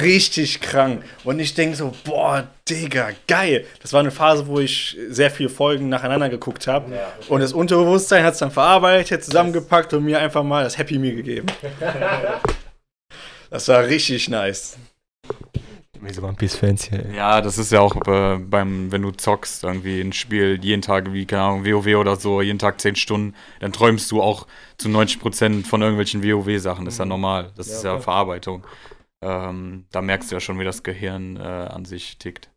[0.01, 1.03] Richtig krank.
[1.25, 3.65] Und ich denke so, boah, Digga, geil.
[3.81, 6.93] Das war eine Phase, wo ich sehr viele Folgen nacheinander geguckt habe.
[7.29, 11.17] Und das Unterbewusstsein hat es dann verarbeitet, zusammengepackt und mir einfach mal das Happy Meal
[11.17, 11.47] gegeben.
[13.51, 14.77] das war richtig nice.
[16.07, 17.05] Diese One Piece-Fans hier.
[17.07, 17.17] ey.
[17.17, 21.13] Ja, das ist ja auch äh, beim, wenn du zockst, irgendwie ein Spiel jeden Tag,
[21.13, 24.47] wie, keine Ahnung, WoW oder so, jeden Tag 10 Stunden, dann träumst du auch
[24.79, 26.85] zu 90% von irgendwelchen WoW-Sachen.
[26.85, 27.51] Das ist ja normal.
[27.57, 27.99] Das ist ja.
[27.99, 28.65] Verarbeitung.
[29.23, 32.51] Ähm, da merkst du ja schon, wie das Gehirn äh, an sich tickt.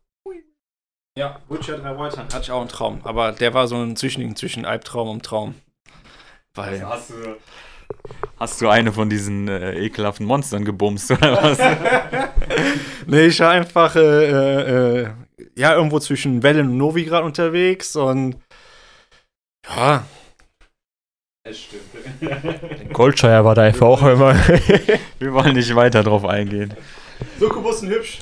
[1.18, 3.00] Ja, Witcher 3 Woltern hatte ich auch einen Traum.
[3.04, 5.54] Aber der war so ein Zwischending zwischen Albtraum und Traum.
[6.54, 6.86] Weil.
[6.86, 7.36] Hast du,
[8.38, 11.58] hast du eine von diesen äh, ekelhaften Monstern gebumst oder was?
[13.06, 15.10] Nee, ich war einfach äh, äh, äh,
[15.56, 18.36] ja irgendwo zwischen Wellen und Novigrad unterwegs und
[19.66, 20.06] ja,
[22.92, 24.34] Goldscheuer war da einfach auch immer.
[25.18, 26.72] Wir wollen nicht weiter drauf eingehen.
[27.38, 28.20] Succubus hübsch.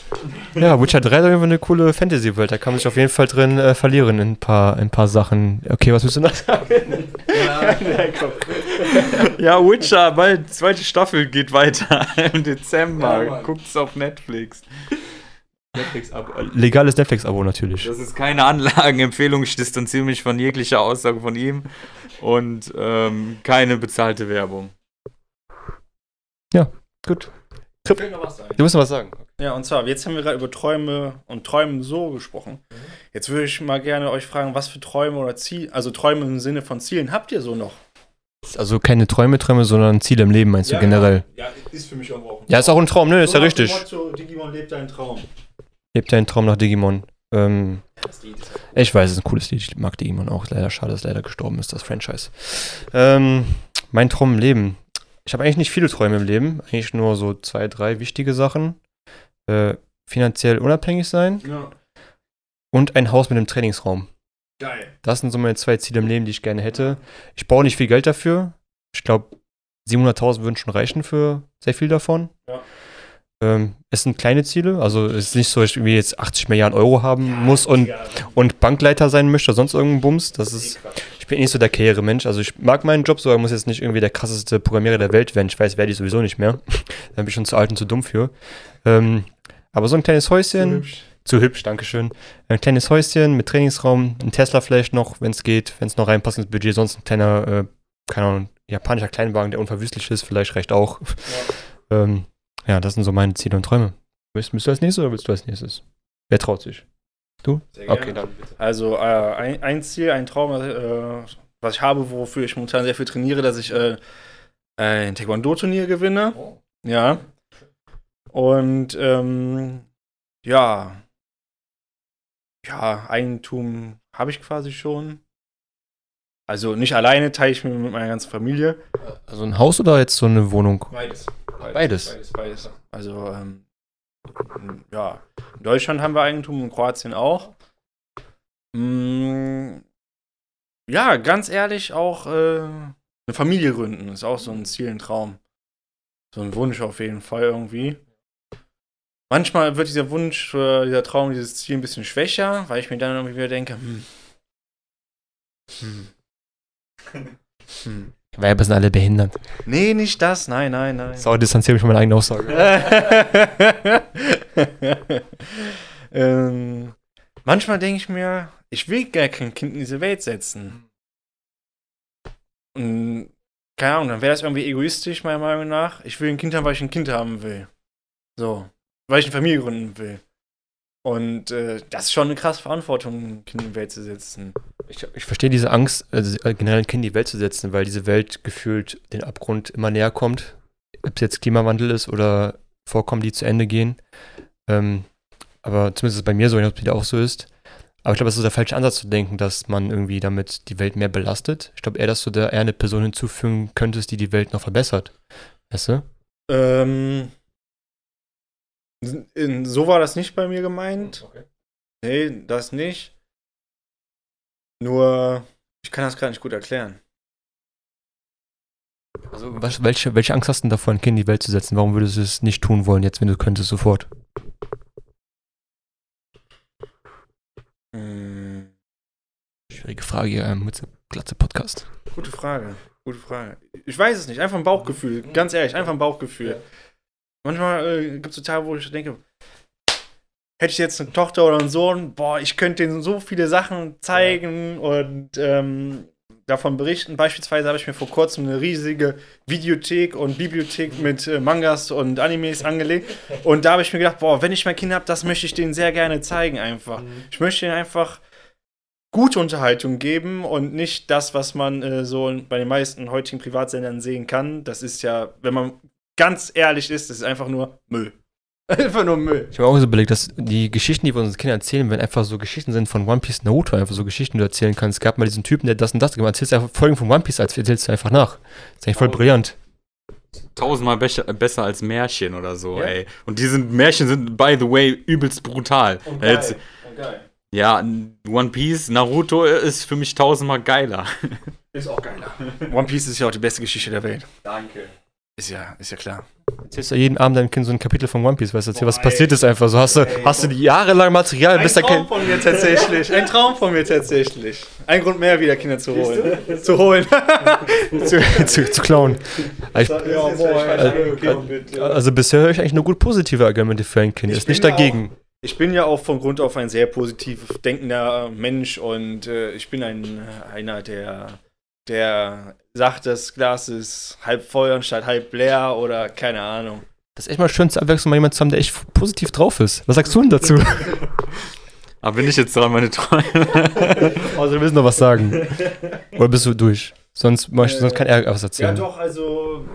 [0.55, 2.51] ja, Witcher 3 ist auf jeden Fall eine coole Fantasy-Welt.
[2.51, 4.91] Da kann man sich auf jeden Fall drin äh, verlieren in ein paar, in ein
[4.91, 5.61] paar Sachen.
[5.69, 6.65] Okay, was willst du noch sagen?
[9.39, 13.25] Ja, Witcher, bald zweite Staffel geht weiter im Dezember.
[13.25, 13.43] Ja.
[13.43, 14.63] Guckt's auf Netflix.
[16.55, 17.85] Legales Netflix-Abo natürlich.
[17.85, 21.63] Das ist keine Anlagenempfehlung, ich distanziere mich von jeglicher Aussage von ihm
[22.21, 24.71] und ähm, keine bezahlte Werbung.
[27.07, 27.31] Gut.
[27.89, 28.55] Ich will noch was sagen.
[28.57, 29.11] Du musst noch was sagen.
[29.41, 32.59] Ja, und zwar, jetzt haben wir gerade über Träume und Träumen so gesprochen.
[33.15, 36.41] Jetzt würde ich mal gerne euch fragen, was für Träume oder Ziel, also Träume im
[36.41, 37.73] Sinne von Zielen habt ihr so noch?
[38.57, 41.25] Also keine Träume, Träume, sondern Ziele im Leben, meinst du generell?
[41.37, 43.23] Ja, ist für mich auch ein Ja, ist auch ein Traum, ne?
[43.23, 43.73] Ist ja richtig.
[43.73, 45.21] Motto, Digimon lebt deinen Traum.
[45.95, 47.05] Lebt deinen Traum nach Digimon.
[47.33, 47.83] Ähm,
[48.75, 49.61] ich weiß, es ist ein cooles Lied.
[49.63, 50.45] Ich mag Digimon auch.
[50.45, 52.31] Ist Leider schade, dass leider gestorben ist, das Franchise.
[52.93, 53.45] Ähm,
[53.93, 54.77] mein Traum im Leben.
[55.25, 56.61] Ich habe eigentlich nicht viele Träume im Leben.
[56.63, 58.81] Eigentlich nur so zwei, drei wichtige Sachen.
[59.47, 59.75] Äh,
[60.09, 61.71] finanziell unabhängig sein Ja,
[62.73, 64.09] und ein Haus mit einem Trainingsraum.
[64.61, 64.87] geil.
[65.03, 66.97] Das sind so meine zwei Ziele im Leben, die ich gerne hätte.
[67.37, 68.53] Ich brauche nicht viel Geld dafür.
[68.95, 69.37] Ich glaube,
[69.89, 72.29] 700.000 würden schon reichen für sehr viel davon.
[72.49, 72.61] Ja.
[73.43, 76.51] Ähm, es sind kleine Ziele, also es ist nicht so, dass ich irgendwie jetzt 80
[76.51, 77.89] Milliarden Euro haben muss und,
[78.35, 80.33] und Bankleiter sein möchte oder sonst irgendein Bums.
[80.33, 80.79] Das ist,
[81.19, 82.27] ich bin nicht so der Karrieremensch.
[82.27, 85.13] Also ich mag meinen Job so, aber muss jetzt nicht irgendwie der krasseste Programmierer der
[85.13, 85.49] Welt werden.
[85.49, 86.61] Ich weiß, werde ich sowieso nicht mehr.
[87.17, 88.31] da bin ich schon zu alt und zu dumm für.
[88.85, 89.25] Ähm,
[89.73, 90.85] aber so ein kleines Häuschen,
[91.25, 92.11] zu hübsch, Dankeschön.
[92.49, 96.09] Ein kleines Häuschen mit Trainingsraum, ein Tesla vielleicht noch, wenn es geht, wenn es noch
[96.09, 97.65] reinpasst ins Budget, sonst ein kleiner, äh,
[98.13, 101.01] keine Ahnung, japanischer Kleinwagen, der unverwüstlich ist, vielleicht reicht auch.
[101.91, 102.25] Ja, ähm,
[102.67, 103.93] ja das sind so meine Ziele und Träume.
[104.35, 105.83] Willst, willst du als nächstes oder willst du als nächstes?
[106.29, 106.87] Wer traut sich?
[107.43, 107.61] Du?
[107.89, 108.55] Okay, dann bitte.
[108.59, 111.25] Also äh, ein, ein Ziel, ein Traum, äh,
[111.61, 113.97] was ich habe, wofür ich momentan sehr viel trainiere, dass ich äh,
[114.77, 116.35] ein Taekwondo-Turnier gewinne.
[116.87, 117.19] Ja.
[118.31, 119.85] Und ähm,
[120.45, 120.97] ja.
[122.67, 125.21] Ja, Eigentum habe ich quasi schon.
[126.47, 128.77] Also nicht alleine, teile ich mir mit meiner ganzen Familie.
[129.27, 130.85] Also ein Haus oder jetzt so eine Wohnung?
[130.91, 131.27] Beides.
[131.61, 132.13] Beides.
[132.13, 132.71] Beides, beides.
[132.91, 133.65] Also, ähm,
[134.93, 135.23] ja.
[135.57, 137.55] In Deutschland haben wir Eigentum, in Kroatien auch.
[138.77, 139.79] Mm,
[140.91, 145.39] ja, ganz ehrlich, auch äh, eine Familie gründen ist auch so ein Ziel, ein Traum.
[146.35, 147.97] So ein Wunsch auf jeden Fall irgendwie.
[149.33, 152.99] Manchmal wird dieser Wunsch, äh, dieser Traum, dieses Ziel ein bisschen schwächer, weil ich mir
[152.99, 154.05] dann irgendwie wieder denke, hm.
[155.81, 156.09] Hm.
[157.85, 158.13] hm.
[158.41, 159.35] Weiber sind alle behindert.
[159.67, 161.17] Nee, nicht das, nein, nein, nein.
[161.17, 162.53] Sau, distanziere mich von meiner eigenen Aussage.
[166.13, 166.95] ähm,
[167.45, 170.89] manchmal denke ich mir, ich will gar kein Kind in diese Welt setzen.
[172.77, 173.31] Und,
[173.77, 176.05] keine Ahnung, dann wäre das irgendwie egoistisch, meiner Meinung nach.
[176.05, 177.69] Ich will ein Kind haben, weil ich ein Kind haben will.
[178.39, 178.69] So.
[179.09, 180.21] Weil ich eine Familie gründen will.
[181.03, 184.53] Und äh, das ist schon eine krasse Verantwortung, ein Kind in die Welt zu setzen.
[184.91, 187.73] Ich, ich verstehe diese Angst, also äh, generell ein Kind in die Welt zu setzen,
[187.73, 190.57] weil diese Welt gefühlt den Abgrund immer näher kommt.
[191.03, 193.97] Ob es jetzt Klimawandel ist oder Vorkommen, die zu Ende gehen.
[194.69, 195.05] Ähm,
[195.63, 197.47] aber zumindest ist es bei mir so, ich weiß ob es wieder auch so ist.
[198.03, 200.79] Aber ich glaube, es ist der falsche Ansatz zu denken, dass man irgendwie damit die
[200.79, 201.73] Welt mehr belastet.
[201.77, 204.63] Ich glaube eher, dass du da eher eine Person hinzufügen könntest, die die Welt noch
[204.63, 205.13] verbessert.
[205.71, 206.03] Weißt du?
[206.51, 207.31] Ähm,
[209.35, 211.25] in, so war das nicht bei mir gemeint.
[211.25, 211.45] Okay.
[212.05, 213.15] Nee, das nicht.
[214.83, 215.47] Nur,
[215.85, 217.01] ich kann das gar nicht gut erklären.
[219.31, 221.51] Also, was, welche, welche Angst hast du denn davor, ein Kind in die Welt zu
[221.51, 221.77] setzen?
[221.77, 224.09] Warum würdest du es nicht tun wollen, jetzt, wenn du könntest, sofort?
[227.95, 228.75] Hm,
[229.71, 231.89] Schwierige Frage hier ähm, mit Glatze Podcast.
[232.15, 232.75] gute Frage.
[233.05, 233.57] Gute Frage.
[233.87, 234.41] Ich weiß es nicht.
[234.41, 235.23] Einfach ein Bauchgefühl.
[235.33, 236.61] Ganz ehrlich, einfach ein Bauchgefühl.
[237.45, 239.23] manchmal äh, gibt es so Tage, wo ich denke,
[240.61, 243.97] hätte ich jetzt eine Tochter oder einen Sohn, boah, ich könnte denen so viele Sachen
[244.03, 246.05] zeigen und ähm,
[246.47, 247.17] davon berichten.
[247.17, 252.21] Beispielsweise habe ich mir vor kurzem eine riesige Videothek und Bibliothek mit äh, Mangas und
[252.21, 253.11] Animes angelegt.
[253.43, 255.55] Und da habe ich mir gedacht, boah, wenn ich mein Kind habe, das möchte ich
[255.55, 257.03] denen sehr gerne zeigen einfach.
[257.31, 258.21] Ich möchte ihnen einfach
[259.13, 264.03] gute Unterhaltung geben und nicht das, was man äh, so bei den meisten heutigen Privatsendern
[264.03, 264.63] sehen kann.
[264.63, 265.73] Das ist ja, wenn man
[266.17, 268.13] ganz ehrlich ist, das ist einfach nur Müll.
[268.79, 269.49] einfach nur Müll.
[269.51, 272.25] Ich habe auch so überlegt, dass die Geschichten, die wir unseren Kindern erzählen, wenn einfach
[272.25, 274.97] so Geschichten sind von One Piece Naruto, einfach so Geschichten, die du erzählen kannst.
[274.97, 276.35] Es gab mal diesen Typen, der das und das gemacht hat.
[276.37, 278.39] Erzählst du einfach Folgen von One Piece, als erzählst du einfach nach.
[278.39, 279.13] Das ist eigentlich voll Oh.
[279.13, 279.57] brillant.
[280.55, 282.85] Tausendmal besser als Märchen oder so, Ja.
[282.87, 283.07] ey.
[283.27, 285.99] Und die sind, Märchen sind, by the way, übelst brutal.
[286.23, 286.55] Jetzt,
[287.53, 287.83] ja,
[288.29, 291.05] One Piece, Naruto ist für mich tausendmal geiler.
[291.73, 292.33] Ist auch geiler.
[292.73, 294.25] One Piece ist ja auch die beste Geschichte der Welt.
[294.45, 294.85] Danke.
[295.37, 296.27] Ist ja, ist ja klar.
[296.63, 298.87] Erzählst du jeden Abend deinem Kind so ein Kapitel von One Piece, weißt du, erzähl,
[298.87, 299.69] was passiert ist einfach.
[299.69, 300.23] So hast du, Ey.
[300.25, 302.09] hast du die jahrelang Material, bis der Kind.
[302.09, 303.13] von mir tatsächlich.
[303.13, 304.65] Ein Traum von mir tatsächlich.
[304.87, 306.39] Ein Grund mehr, wieder Kinder zu holen.
[306.63, 307.07] zu holen.
[308.05, 309.17] zu, zu, zu klauen.
[309.73, 314.33] Also, ich, also bisher höre ich eigentlich nur gut positive Argumente für ein Kind.
[314.33, 315.11] Ich Ist nicht bin ja dagegen.
[315.43, 319.71] Ich bin ja auch von Grund auf ein sehr positiv denkender Mensch und äh, ich
[319.71, 321.39] bin ein, äh, einer, der,
[321.89, 326.83] der sagt, das Glas ist halb voll anstatt halb leer oder keine Ahnung.
[327.17, 329.61] Das ist echt mal schön zur Abwechslung, mal jemanden zu haben, der echt positiv drauf
[329.61, 329.87] ist.
[329.89, 330.55] Was sagst du denn dazu?
[332.03, 333.25] Aber bin ich jetzt dran, meine Träume?
[334.39, 335.47] Also, du willst noch was sagen.
[336.13, 336.95] Oder bist du durch?
[337.13, 338.77] Sonst, mach ich, sonst kann er was Ja, erzählen.
[338.77, 339.69] doch, also.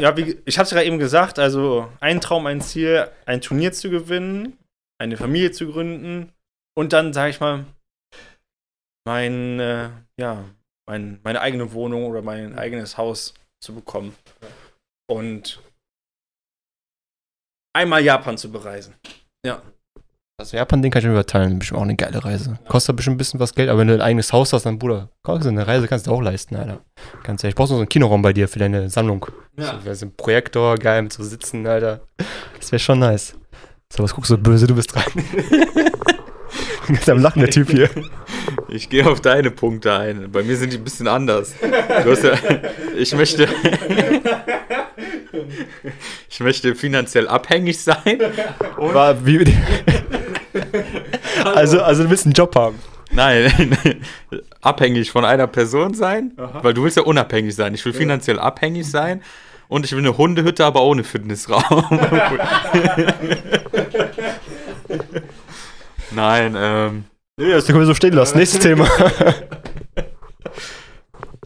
[0.00, 3.72] Ja, wie, ich habe es ja eben gesagt, also ein Traum, ein Ziel, ein Turnier
[3.72, 4.56] zu gewinnen,
[5.00, 6.32] eine Familie zu gründen
[6.76, 7.64] und dann, sage ich mal,
[9.04, 9.88] mein, äh,
[10.20, 10.44] ja,
[10.88, 14.14] mein, meine eigene Wohnung oder mein eigenes Haus zu bekommen.
[15.10, 15.62] Und
[17.76, 18.94] einmal Japan zu bereisen.
[19.44, 19.62] Ja.
[20.38, 21.58] Das Japan-Ding kann ich mir überteilen.
[21.58, 22.58] Bestimmt auch eine geile Reise.
[22.68, 25.08] Kostet bestimmt ein bisschen was Geld, aber wenn du ein eigenes Haus hast, dann Bruder,
[25.22, 26.80] komm, so eine Reise kannst du auch leisten, Alter.
[27.24, 29.26] Ganz ehrlich, ich brauchst noch so einen Kinoraum bei dir für deine Sammlung.
[29.56, 29.80] Ja.
[29.92, 32.00] So, ein Projektor, geil, mit so Sitzen, Alter.
[32.56, 33.34] Das wäre schon nice.
[33.92, 35.04] So, was guckst du so böse, du bist dran.
[36.86, 37.90] Ganz am Lachen, der Typ hier.
[38.68, 40.30] Ich gehe auf deine Punkte ein.
[40.30, 41.54] Bei mir sind die ein bisschen anders.
[41.62, 42.32] Ja,
[42.96, 43.48] ich möchte.
[46.30, 48.18] Ich möchte finanziell abhängig sein.
[48.76, 49.44] War, wie,
[51.44, 52.78] also, also du willst einen Job haben.
[53.10, 53.76] Nein,
[54.60, 57.74] abhängig von einer Person sein, weil du willst ja unabhängig sein.
[57.74, 59.22] Ich will finanziell abhängig sein
[59.68, 61.84] und ich will eine Hundehütte, aber ohne Fitnessraum.
[66.10, 67.04] Nein, ähm,
[67.38, 68.36] Nee, das können wir so stehen lassen.
[68.36, 68.88] Nächstes Thema.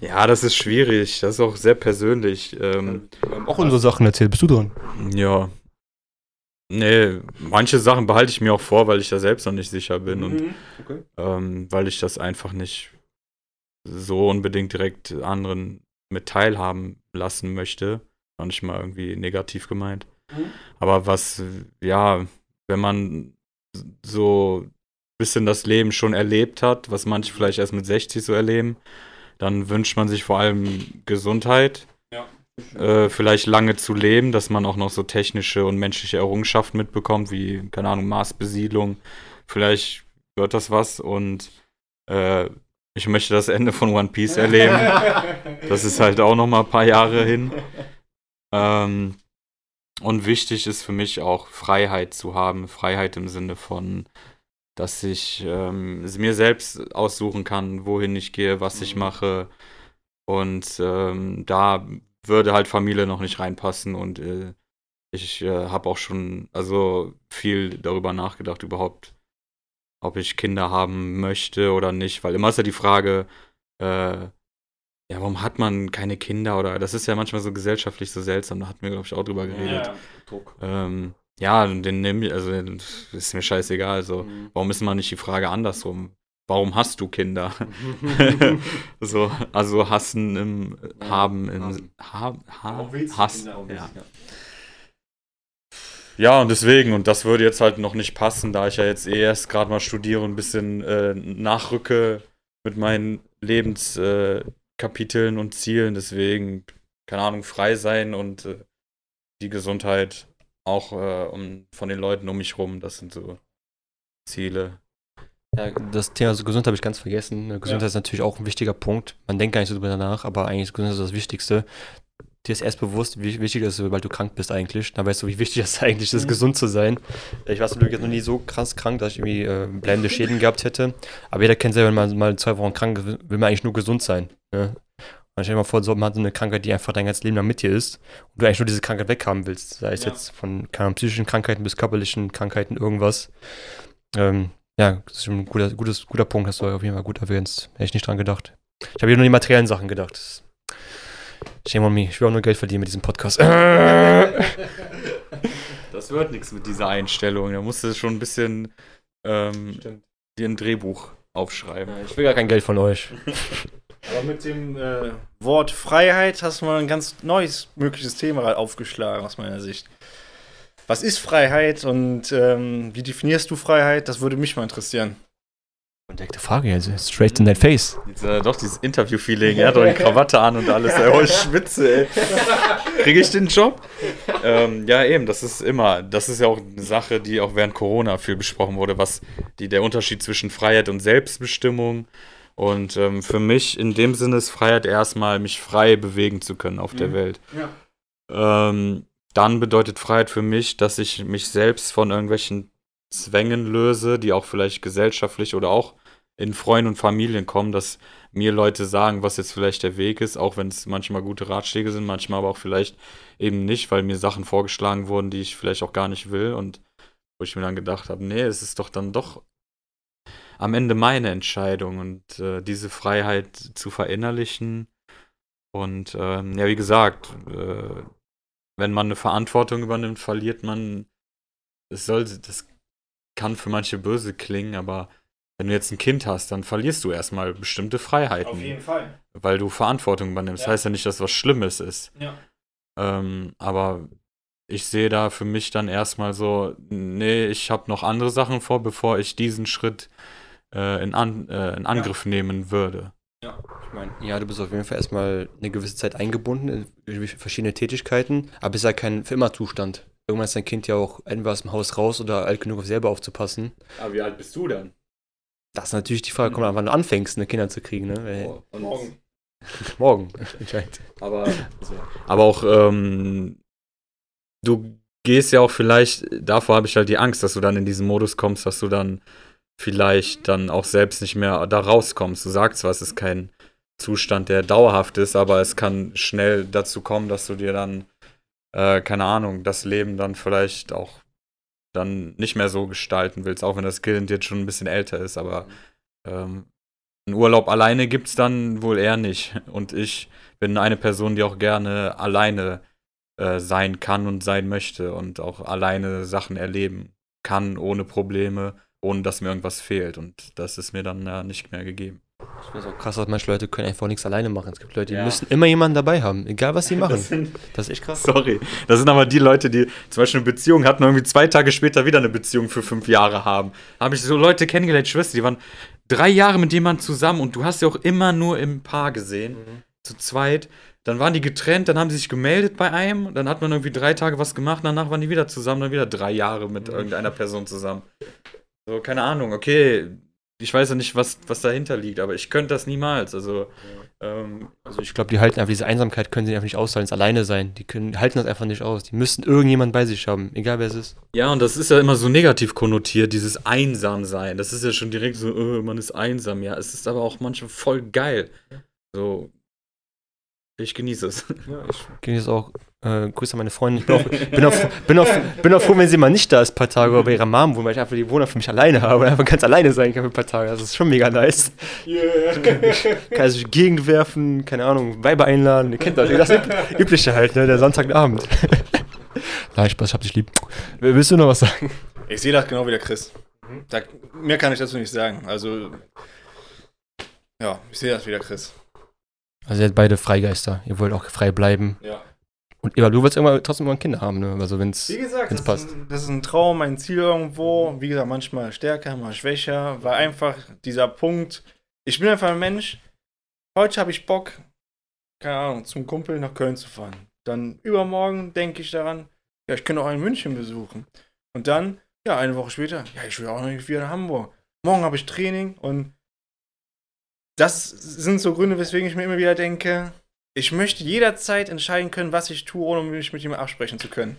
[0.01, 1.21] ja, das ist schwierig.
[1.21, 2.59] Das ist auch sehr persönlich.
[2.59, 4.31] Ähm, Wir haben auch unsere Sachen erzählt.
[4.31, 4.71] Bist du dran?
[5.15, 5.51] ja.
[6.73, 9.99] Nee, manche Sachen behalte ich mir auch vor, weil ich da selbst noch nicht sicher
[9.99, 11.03] bin und okay.
[11.19, 12.91] ähm, weil ich das einfach nicht
[13.87, 18.01] so unbedingt direkt anderen mit teilhaben lassen möchte.
[18.39, 20.07] Noch nicht mal irgendwie negativ gemeint.
[20.35, 20.47] Mhm.
[20.79, 21.43] Aber was,
[21.83, 22.25] ja,
[22.69, 23.35] wenn man
[24.03, 24.67] so
[25.19, 28.77] bisschen das Leben schon erlebt hat, was manche vielleicht erst mit 60 so erleben,
[29.39, 31.87] dann wünscht man sich vor allem Gesundheit.
[32.75, 37.31] Äh, vielleicht lange zu leben, dass man auch noch so technische und menschliche Errungenschaften mitbekommt,
[37.31, 38.99] wie, keine Ahnung, Marsbesiedlung.
[39.47, 40.05] Vielleicht
[40.37, 41.51] wird das was und
[42.11, 42.51] äh,
[42.95, 44.77] ich möchte das Ende von One Piece erleben.
[45.69, 47.53] Das ist halt auch noch mal ein paar Jahre hin.
[48.53, 49.15] Ähm,
[50.03, 52.69] und wichtig ist für mich auch Freiheit zu haben.
[52.69, 54.07] Freiheit im Sinne von,
[54.75, 59.01] dass ich ähm, mir selbst aussuchen kann, wohin ich gehe, was ich Mhm.
[59.01, 59.49] mache.
[60.27, 61.87] Und ähm, da
[62.27, 63.95] würde halt Familie noch nicht reinpassen.
[63.95, 64.55] Und äh,
[65.13, 69.15] ich äh, habe auch schon also viel darüber nachgedacht, überhaupt,
[70.03, 72.25] ob ich Kinder haben möchte oder nicht.
[72.25, 73.27] Weil immer ist ja die Frage,
[73.81, 74.29] äh,
[75.11, 76.59] ja, warum hat man keine Kinder?
[76.59, 78.61] Oder das ist ja manchmal so gesellschaftlich so seltsam.
[78.61, 79.91] Da hatten wir, glaube ich, auch drüber geredet.
[80.27, 80.57] Druck.
[80.63, 82.53] Ähm, ja, den nehme ich, also
[83.13, 84.03] ist mir scheißegal.
[84.03, 86.13] So, warum ist mal nicht die Frage andersrum?
[86.49, 87.55] Warum hast du Kinder?
[89.01, 93.45] so, also hassen im haben im ha, ha, Hass.
[93.45, 93.91] Ja.
[96.19, 99.07] ja, und deswegen, und das würde jetzt halt noch nicht passen, da ich ja jetzt
[99.07, 102.23] eh erst gerade mal studiere und ein bisschen äh, nachrücke
[102.65, 105.95] mit meinen Lebenskapiteln äh, und Zielen.
[105.95, 106.65] Deswegen,
[107.07, 108.59] keine Ahnung, frei sein und äh,
[109.41, 110.27] die Gesundheit
[110.65, 112.81] auch äh, um, von den Leuten um mich rum.
[112.81, 113.39] Das sind so
[114.29, 114.79] Ziele.
[115.57, 117.49] Ja, das Thema so Gesundheit habe ich ganz vergessen.
[117.61, 117.87] Gesundheit Ja.
[117.87, 119.17] ist natürlich auch ein wichtiger Punkt.
[119.27, 121.67] Man denkt gar nicht so drüber nach, aber eigentlich ist Gesundheit das Wichtigste.
[122.47, 124.95] dir ist erst bewusst, wie wichtig das ist, weil du krank bist eigentlich.
[124.95, 126.29] Dann weißt du, wie wichtig das eigentlich ist, mhm.
[126.29, 126.99] gesund zu sein.
[127.47, 130.65] Ich war natürlich noch nie so krass krank, dass ich irgendwie äh, bleibende Schäden gehabt
[130.65, 130.95] hätte.
[131.31, 133.75] Aber jeder kennt selber, wenn man mal zwei Wochen krank ist, will man eigentlich nur
[133.75, 134.31] gesund sein.
[134.55, 134.75] Ne?
[135.35, 137.25] Und stell dir mal vor, so, man hat so eine Krankheit, die einfach dein ganzes
[137.25, 137.97] Leben lang mit dir ist
[138.35, 139.79] und du eigentlich nur diese Krankheit weghaben willst.
[139.79, 140.11] Sei es ja.
[140.11, 143.33] jetzt von keine psychischen Krankheiten bis körperlichen Krankheiten, irgendwas.
[144.17, 147.21] Ähm, ja, das ist ein guter, gutes, guter Punkt, hast du auf jeden Fall gut
[147.21, 147.71] erwähnt.
[147.75, 148.55] Hätte ich nicht dran gedacht.
[148.83, 150.45] Ich habe hier nur die materiellen Sachen gedacht.
[151.67, 152.05] Shame on me.
[152.05, 153.41] Ich will auch nur Geld verdienen mit diesem Podcast.
[155.93, 157.53] Das wird nichts mit dieser Einstellung.
[157.53, 158.73] Da musst du schon ein bisschen
[159.25, 159.79] ähm,
[160.39, 161.95] dir ein Drehbuch aufschreiben.
[162.07, 163.11] Ich will gar kein Geld von euch.
[164.11, 169.25] Aber mit dem äh, Wort Freiheit hast du mal ein ganz neues mögliches Thema aufgeschlagen,
[169.25, 169.89] aus meiner Sicht.
[170.87, 174.09] Was ist Freiheit und ähm, wie definierst du Freiheit?
[174.09, 175.17] Das würde mich mal interessieren.
[176.11, 177.99] Entdeckte Frage, also straight in that face.
[178.07, 180.93] Jetzt, äh, doch, dieses Interview-Feeling, er hat doch die Krawatte an und alles.
[180.93, 182.09] Ey, oh, Schwitze, ey.
[183.03, 183.81] Kriege ich den Job?
[184.45, 187.73] ähm, ja, eben, das ist immer, das ist ja auch eine Sache, die auch während
[187.73, 189.23] Corona viel besprochen wurde, was
[189.59, 192.07] die, der Unterschied zwischen Freiheit und Selbstbestimmung.
[192.55, 196.79] Und ähm, für mich in dem Sinne ist Freiheit erstmal, mich frei bewegen zu können
[196.79, 196.99] auf mhm.
[196.99, 197.41] der Welt.
[197.57, 198.69] Ja.
[198.69, 202.71] Ähm, dann bedeutet Freiheit für mich, dass ich mich selbst von irgendwelchen
[203.11, 205.95] Zwängen löse, die auch vielleicht gesellschaftlich oder auch
[206.37, 207.99] in Freunden und Familien kommen, dass
[208.33, 211.93] mir Leute sagen, was jetzt vielleicht der Weg ist, auch wenn es manchmal gute Ratschläge
[211.93, 212.97] sind, manchmal aber auch vielleicht
[213.39, 216.81] eben nicht, weil mir Sachen vorgeschlagen wurden, die ich vielleicht auch gar nicht will und
[217.39, 219.43] wo ich mir dann gedacht habe, nee, es ist doch dann doch
[220.59, 224.89] am Ende meine Entscheidung und äh, diese Freiheit zu verinnerlichen
[225.75, 228.03] und ähm, ja, wie gesagt, äh,
[228.79, 231.07] wenn man eine Verantwortung übernimmt, verliert man,
[231.91, 232.69] es soll, das
[233.39, 235.09] kann für manche böse klingen, aber
[235.59, 238.53] wenn du jetzt ein Kind hast, dann verlierst du erstmal bestimmte Freiheiten.
[238.53, 239.19] Auf jeden Fall.
[239.33, 240.63] Weil du Verantwortung übernimmst.
[240.63, 240.67] Ja.
[240.67, 242.13] Das heißt ja nicht, dass was Schlimmes ist.
[242.19, 242.37] Ja.
[242.99, 244.09] Ähm, aber
[244.67, 248.83] ich sehe da für mich dann erstmal so, nee, ich habe noch andere Sachen vor,
[248.83, 250.11] bevor ich diesen Schritt
[250.75, 252.31] äh, in, an, äh, in Angriff ja.
[252.31, 253.13] nehmen würde.
[253.43, 257.27] Ja, ich meine, ja, du bist auf jeden Fall erstmal eine gewisse Zeit eingebunden in
[257.27, 260.07] verschiedene Tätigkeiten, aber es ist ja kein für immer Zustand.
[260.29, 262.87] Irgendwann ist dein Kind ja auch entweder aus dem Haus raus oder alt genug, auf
[262.87, 263.73] selber aufzupassen.
[263.99, 264.93] Aber wie alt bist du dann?
[265.75, 268.47] Das ist natürlich die Frage, kommt an, wann du anfängst, eine Kinder zu kriegen, ne?
[268.47, 269.19] Oh, morgen.
[269.99, 270.29] morgen,
[270.61, 271.01] entscheidend.
[271.21, 271.49] Aber,
[272.29, 273.59] aber auch, ähm,
[274.65, 277.87] du gehst ja auch vielleicht, davor habe ich halt die Angst, dass du dann in
[277.87, 279.23] diesen Modus kommst, dass du dann
[279.81, 282.45] vielleicht dann auch selbst nicht mehr da rauskommst.
[282.45, 283.51] Du sagst zwar, es ist kein
[283.99, 288.07] Zustand, der dauerhaft ist, aber es kann schnell dazu kommen, dass du dir dann,
[288.77, 291.21] äh, keine Ahnung, das Leben dann vielleicht auch
[291.95, 295.19] dann nicht mehr so gestalten willst, auch wenn das Kind jetzt schon ein bisschen älter
[295.19, 295.67] ist, aber
[296.27, 296.67] ähm,
[297.27, 299.55] einen Urlaub alleine gibt es dann wohl eher nicht.
[299.67, 302.81] Und ich bin eine Person, die auch gerne alleine
[303.39, 307.13] äh, sein kann und sein möchte und auch alleine Sachen erleben
[307.45, 310.17] kann, ohne Probleme, ohne dass mir irgendwas fehlt.
[310.17, 312.23] Und das ist mir dann äh, nicht mehr gegeben.
[312.61, 314.73] Ich finde es auch krass, dass manche Leute können einfach nichts alleine machen.
[314.73, 315.25] Es gibt Leute, die ja.
[315.25, 317.13] müssen immer jemanden dabei haben, egal was sie machen.
[317.13, 318.23] Das, sind, das, ist echt krass.
[318.23, 318.61] Sorry.
[318.87, 321.73] Das sind aber die Leute, die zum Beispiel eine Beziehung hatten und irgendwie zwei Tage
[321.73, 323.73] später wieder eine Beziehung für fünf Jahre haben.
[323.99, 325.59] Da habe ich so Leute kennengelernt, Schwester, die waren
[326.09, 329.55] drei Jahre mit jemandem zusammen und du hast sie auch immer nur im Paar gesehen,
[329.55, 329.83] mhm.
[330.03, 330.69] zu zweit.
[331.05, 333.91] Dann waren die getrennt, dann haben sie sich gemeldet bei einem, dann hat man irgendwie
[333.91, 336.95] drei Tage was gemacht, danach waren die wieder zusammen, dann wieder drei Jahre mit mhm.
[336.95, 338.03] irgendeiner Person zusammen.
[338.89, 340.11] So, keine Ahnung, okay,
[340.63, 343.35] ich weiß ja nicht, was, was dahinter liegt, aber ich könnte das niemals.
[343.35, 343.67] Also,
[344.21, 347.13] ähm, also ich glaube, die halten einfach diese Einsamkeit, können sie einfach nicht aushalten, es
[347.13, 347.75] alleine sein.
[347.75, 349.03] Die können, halten das einfach nicht aus.
[349.03, 351.17] Die müssten irgendjemand bei sich haben, egal wer es ist.
[351.35, 354.57] Ja, und das ist ja immer so negativ konnotiert, dieses Einsamsein.
[354.57, 356.63] Das ist ja schon direkt so, oh, man ist einsam.
[356.63, 358.51] Ja, es ist aber auch manchmal voll geil.
[359.15, 359.51] So,
[360.79, 361.45] ich genieße es.
[361.69, 362.71] Ja, ich genieße es auch.
[363.05, 363.99] Äh, Grüße an meine Freundin.
[363.99, 364.25] Ich bin auch,
[364.57, 364.73] bin, auch,
[365.07, 365.29] bin, auch,
[365.61, 367.47] bin auch froh, wenn sie mal nicht da ist, ein paar Tage, oder bei ihrer
[367.47, 369.93] Mom wohnt, weil ich einfach die Wohnung für mich alleine habe und einfach ganz alleine
[369.93, 370.71] sein kann für ein paar Tage.
[370.71, 371.73] Das ist schon mega nice.
[372.07, 372.55] Yeah.
[373.31, 375.91] Kann sich Gegend werfen, keine Ahnung, Weiber einladen.
[375.93, 376.29] Ihr kennt das.
[376.31, 376.61] Das
[376.99, 377.67] Übliche halt, ne?
[377.67, 378.49] Der Sonntagabend.
[379.77, 380.51] Nein, Spaß, ich hab dich lieb.
[381.01, 381.91] Willst du noch was sagen?
[382.29, 383.33] Ich sehe das genau wie der Chris.
[383.89, 384.01] Da,
[384.35, 385.43] mehr kann ich dazu nicht sagen.
[385.47, 385.91] Also,
[387.61, 388.73] ja, ich sehe das wie der Chris.
[389.67, 390.83] Also ihr seid beide Freigeister.
[390.87, 391.97] Ihr wollt auch frei bleiben.
[392.01, 392.23] Ja.
[392.81, 394.57] Und aber du willst irgendwann trotzdem mal ein Kind haben, ne?
[394.61, 395.87] Also wenn's, Wie gesagt, wenn's das, passt.
[395.87, 397.95] Ist ein, das ist ein Traum, ein Ziel irgendwo.
[398.01, 400.03] Wie gesagt, manchmal stärker, mal schwächer.
[400.03, 401.63] War einfach dieser Punkt.
[402.05, 402.99] Ich bin einfach ein Mensch.
[403.79, 404.53] Heute habe ich Bock,
[405.41, 407.15] keine Ahnung, zum Kumpel nach Köln zu fahren.
[407.45, 409.29] Dann übermorgen denke ich daran,
[409.69, 411.07] ja, ich könnte auch in München besuchen.
[411.55, 414.53] Und dann, ja, eine Woche später, ja, ich will auch noch wieder nach Hamburg.
[414.85, 416.13] Morgen habe ich Training und
[417.57, 420.13] das sind so Gründe, weswegen ich mir immer wieder denke,
[420.55, 424.37] ich möchte jederzeit entscheiden können, was ich tue, ohne mich mit ihm absprechen zu können.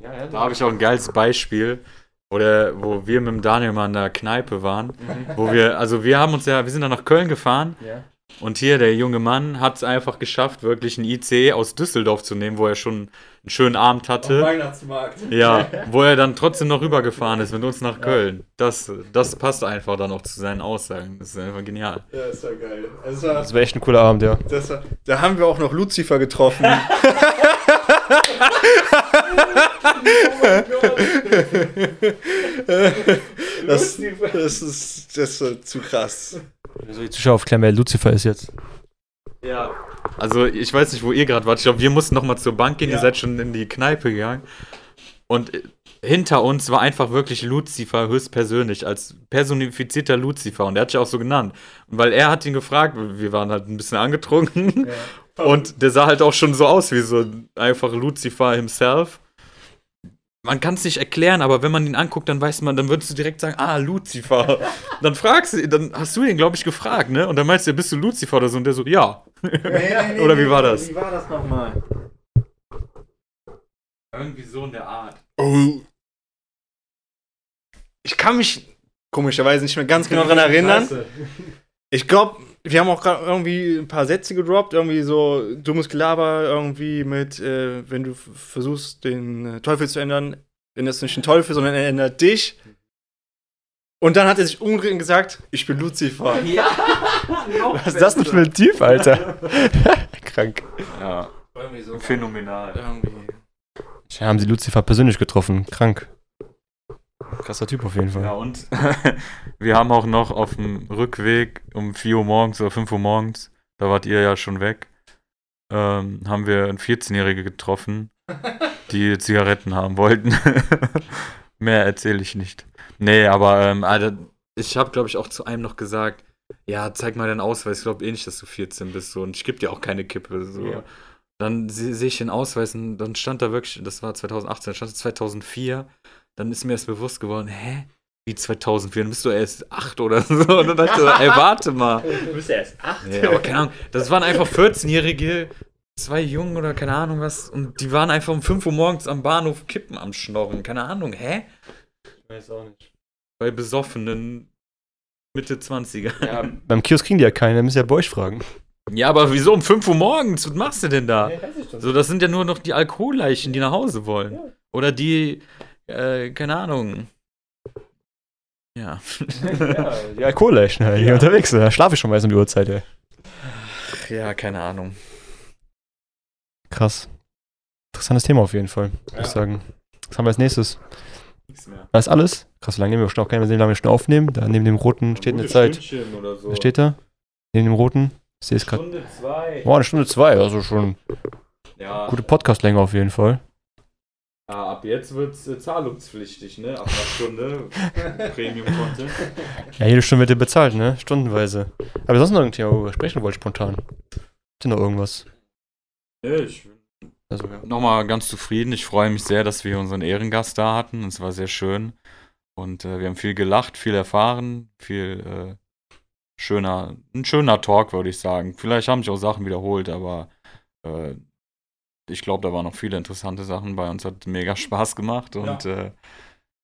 [0.00, 1.84] Da habe ich auch ein geiles Beispiel,
[2.30, 4.92] wo, der, wo wir mit dem Daniel mal in der Kneipe waren.
[5.36, 8.04] Wo wir, also wir haben uns ja, wir sind dann nach Köln gefahren Ja.
[8.40, 12.34] Und hier der junge Mann hat es einfach geschafft, wirklich ein ICE aus Düsseldorf zu
[12.34, 13.10] nehmen, wo er schon
[13.42, 14.42] einen schönen Abend hatte.
[14.42, 15.18] Weihnachtsmarkt.
[15.30, 18.44] Ja, wo er dann trotzdem noch rübergefahren ist mit uns nach Köln.
[18.56, 21.18] Das, das passt einfach dann auch zu seinen Aussagen.
[21.18, 22.02] Das ist einfach genial.
[22.12, 22.84] Ja, ist ja geil.
[23.04, 24.38] Das war, Das wäre echt ein cooler Abend, ja.
[24.48, 26.66] das war, da haben wir auch noch Lucifer getroffen.
[33.66, 33.98] das,
[34.32, 36.40] das ist, das ist zu krass.
[36.86, 38.52] Also die Zuschauer aufklären, wer Lucifer ist jetzt.
[39.42, 39.70] Ja.
[40.18, 41.58] Also ich weiß nicht, wo ihr gerade wart.
[41.58, 42.90] Ich glaube, wir mussten noch mal zur Bank gehen.
[42.90, 42.96] Ja.
[42.96, 44.42] Ihr seid schon in die Kneipe gegangen.
[45.26, 45.62] Und äh,
[46.02, 50.66] hinter uns war einfach wirklich Lucifer höchstpersönlich, als personifizierter Lucifer.
[50.66, 51.54] Und er hat sich auch so genannt.
[51.86, 54.88] Und weil er hat ihn gefragt, wir waren halt ein bisschen angetrunken.
[55.44, 57.24] Und der sah halt auch schon so aus wie so
[57.54, 59.20] einfach Lucifer himself.
[60.42, 63.10] Man kann es nicht erklären, aber wenn man ihn anguckt, dann weiß man, dann würdest
[63.10, 64.58] du direkt sagen, ah, Lucifer.
[65.02, 67.28] dann fragst du, dann hast du ihn, glaube ich, gefragt, ne?
[67.28, 68.56] Und dann meinst du, bist du Lucifer oder so?
[68.56, 69.22] Und der so, ja.
[69.42, 70.88] Oder wie war das?
[70.88, 71.82] Wie war das nochmal?
[74.12, 75.16] Irgendwie so in der Art.
[75.38, 75.80] Oh.
[78.02, 78.66] Ich kann mich
[79.10, 80.88] komischerweise nicht mehr ganz genau daran erinnern.
[81.90, 86.42] Ich glaube, wir haben auch gerade irgendwie ein paar Sätze gedroppt, irgendwie so dummes Gelaber,
[86.44, 90.36] irgendwie mit, äh, wenn du versuchst, den äh, Teufel zu ändern,
[90.74, 92.58] änderst du nicht den Teufel, sondern er ändert dich.
[94.02, 96.34] Und dann hat er sich umgedreht und gesagt, ich bin Lucifer.
[97.84, 99.38] Was ist das denn für ein Typ, Alter?
[100.24, 100.62] Krank.
[101.00, 101.98] Ja, Irgendwie so.
[101.98, 102.72] phänomenal.
[102.74, 103.26] Irgendwie.
[104.08, 105.66] Tja, haben sie Lucifer persönlich getroffen.
[105.66, 106.08] Krank.
[107.38, 108.22] Krasser Typ auf jeden Fall.
[108.22, 108.66] Ja, und
[109.58, 113.50] wir haben auch noch auf dem Rückweg um 4 Uhr morgens oder 5 Uhr morgens,
[113.78, 114.88] da wart ihr ja schon weg,
[115.72, 118.10] ähm, haben wir einen 14-Jährige getroffen,
[118.90, 120.34] die Zigaretten haben wollten.
[121.58, 122.66] Mehr erzähle ich nicht.
[122.98, 124.16] Nee, aber ähm, Alter,
[124.56, 126.24] ich habe, glaube ich, auch zu einem noch gesagt,
[126.66, 129.36] ja, zeig mal deinen Ausweis, ich glaube eh nicht, dass du 14 bist so, und
[129.36, 130.44] ich gebe dir auch keine Kippe.
[130.44, 130.66] So.
[130.66, 130.82] Ja.
[131.38, 134.74] Dann se- sehe ich den Ausweis und dann stand da wirklich, das war 2018, dann
[134.74, 135.86] stand da 2004.
[136.36, 137.86] Dann ist mir erst bewusst geworden, hä?
[138.26, 139.02] Wie 2004?
[139.02, 140.34] Dann bist du erst 8 oder so.
[140.34, 142.02] Und dann dachte ich so, ey, warte mal.
[142.26, 143.06] Du bist erst acht.
[143.06, 145.48] Nee, aber keine Ahnung, das waren einfach 14-Jährige,
[145.98, 147.48] zwei Jungen oder keine Ahnung was.
[147.48, 150.62] Und die waren einfach um 5 Uhr morgens am Bahnhof Kippen am Schnorren.
[150.62, 151.46] Keine Ahnung, hä?
[152.04, 152.92] Ich weiß auch nicht.
[153.38, 154.48] Bei besoffenen
[155.34, 156.12] Mitte 20er.
[156.24, 158.40] Ja, beim Kiosk kriegen die ja keine, müssen ja bei euch fragen.
[158.92, 160.48] Ja, aber wieso um 5 Uhr morgens?
[160.48, 161.30] Was machst du denn da?
[161.78, 164.38] So, das sind ja nur noch die Alkoholleichen, die nach Hause wollen.
[164.72, 165.42] Oder die,
[165.90, 167.06] äh, keine Ahnung.
[168.78, 169.00] Ja.
[169.58, 171.60] ja, die Alkoholleichen, halt, die unterwegs sind.
[171.60, 172.82] Da schlafe ich schon meist um die Uhrzeit, ey.
[174.08, 174.94] ja, keine Ahnung.
[176.70, 177.08] Krass.
[177.92, 179.20] Interessantes Thema auf jeden Fall, würde Ja.
[179.22, 179.60] ich sagen.
[180.08, 180.78] Was haben wir als nächstes?
[181.48, 181.88] Nichts mehr.
[181.92, 182.46] Das ist alles?
[182.60, 184.32] Krass, wie lange nehmen wir schon auch keine, wie lange wir schon aufnehmen.
[184.32, 185.78] Da neben dem roten steht eine Zeit.
[186.16, 186.50] Oder so.
[186.50, 186.94] Was steht da?
[187.52, 188.12] Neben dem roten?
[188.40, 188.84] Ich sehe es gerade.
[188.84, 189.62] Stunde zwei.
[189.64, 190.96] Boah, eine Stunde zwei, also schon
[191.76, 193.40] Ja, gute Podcastlänge auf jeden Fall.
[194.50, 196.72] Ja, ab jetzt wird es äh, zahlungspflichtig, ne?
[196.72, 197.68] Ab einer Stunde
[198.34, 199.10] Premium-Content.
[199.78, 200.96] Ja, jede Stunde wird dir bezahlt, ne?
[200.98, 201.70] Stundenweise.
[202.06, 203.76] Aber sonst noch ein Thema, worüber sprechen wollt, spontan.
[204.12, 205.26] Ist noch irgendwas?
[206.24, 207.60] Ja, ich bin Also, ja.
[207.64, 208.72] nochmal ganz zufrieden.
[208.72, 211.04] Ich freue mich sehr, dass wir unseren Ehrengast da hatten.
[211.04, 211.92] Es war sehr schön.
[212.56, 215.94] Und äh, wir haben viel gelacht, viel erfahren, viel äh,
[216.40, 218.54] schöner, ein schöner Talk, würde ich sagen.
[218.54, 220.28] Vielleicht haben sich auch Sachen wiederholt, aber
[220.82, 221.14] äh,
[222.10, 224.04] ich glaube, da waren noch viele interessante Sachen bei uns.
[224.04, 225.90] Hat mega Spaß gemacht und äh,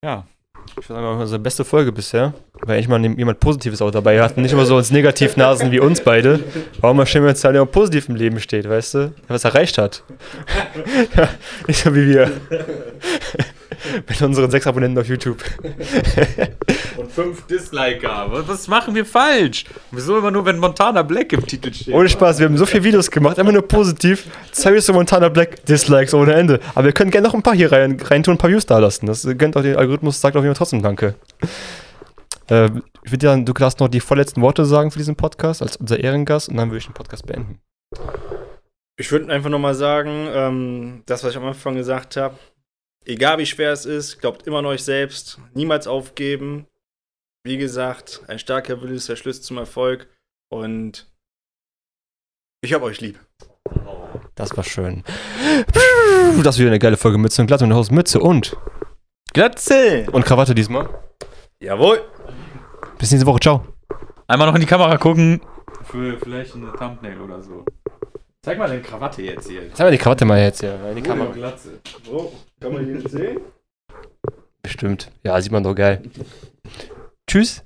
[0.05, 0.25] ja.
[0.69, 4.43] Ich würde sagen, unsere beste Folge bisher, weil ich mal jemand Positives auch dabei hatten.
[4.43, 6.41] Nicht immer so uns Negativnasen wie uns beide.
[6.81, 8.99] Warum mal schön, wenn es halt immer positiv im Leben steht, weißt du?
[8.99, 10.03] Der was erreicht hat.
[11.17, 11.29] ja,
[11.69, 12.33] nicht so wie wir.
[14.09, 15.45] Mit unseren sechs Abonnenten auf YouTube.
[17.17, 18.31] Fünf Disliker.
[18.31, 19.65] Was, was machen wir falsch?
[19.91, 21.95] Wieso immer nur, wenn Montana Black im Titel steht?
[21.95, 24.27] Ohne Spaß, wir haben so viele Videos gemacht, immer nur positiv.
[24.53, 26.61] Service Montana Black, Dislikes ohne Ende.
[26.75, 28.79] Aber wir können gerne noch ein paar hier rein, rein tun, ein paar Views da
[28.79, 29.07] lassen.
[29.07, 31.15] Das gönnt auch den Algorithmus, sagt auf jeden Fall trotzdem Danke.
[32.51, 32.67] Äh,
[33.03, 35.99] ich würde sagen, du darfst noch die vorletzten Worte sagen für diesen Podcast als unser
[35.99, 37.61] Ehrengast und dann würde ich den Podcast beenden.
[38.99, 42.37] Ich würde einfach nochmal sagen, ähm, das, was ich am Anfang gesagt habe,
[43.07, 46.67] egal wie schwer es ist, glaubt immer an euch selbst, niemals aufgeben.
[47.47, 50.09] Wie gesagt, ein starker Wille ist der Schlüssel zum Erfolg
[50.51, 51.09] und
[52.61, 53.21] ich hab euch lieb.
[54.35, 55.05] Das war schön.
[56.43, 58.57] Das ist wieder eine geile Folge Mütze und Glatte und Haus Mütze und
[59.33, 60.09] Glatze!
[60.11, 60.89] und Krawatte diesmal.
[61.61, 62.01] Jawohl!
[62.99, 63.39] Bis nächste Woche.
[63.39, 63.65] Ciao.
[64.27, 65.41] Einmal noch in die Kamera gucken.
[65.85, 67.65] Für vielleicht eine Thumbnail oder so.
[68.43, 69.71] Zeig mal deine Krawatte jetzt hier.
[69.73, 70.75] Sag mal die Krawatte mal jetzt, ja.
[70.91, 71.31] In die Kamera.
[71.31, 71.79] Glatze.
[72.11, 73.41] Oh, kann man hier sehen?
[74.65, 75.13] Bestimmt.
[75.23, 76.03] Ja, sieht man doch geil.
[77.29, 77.66] Tschüss.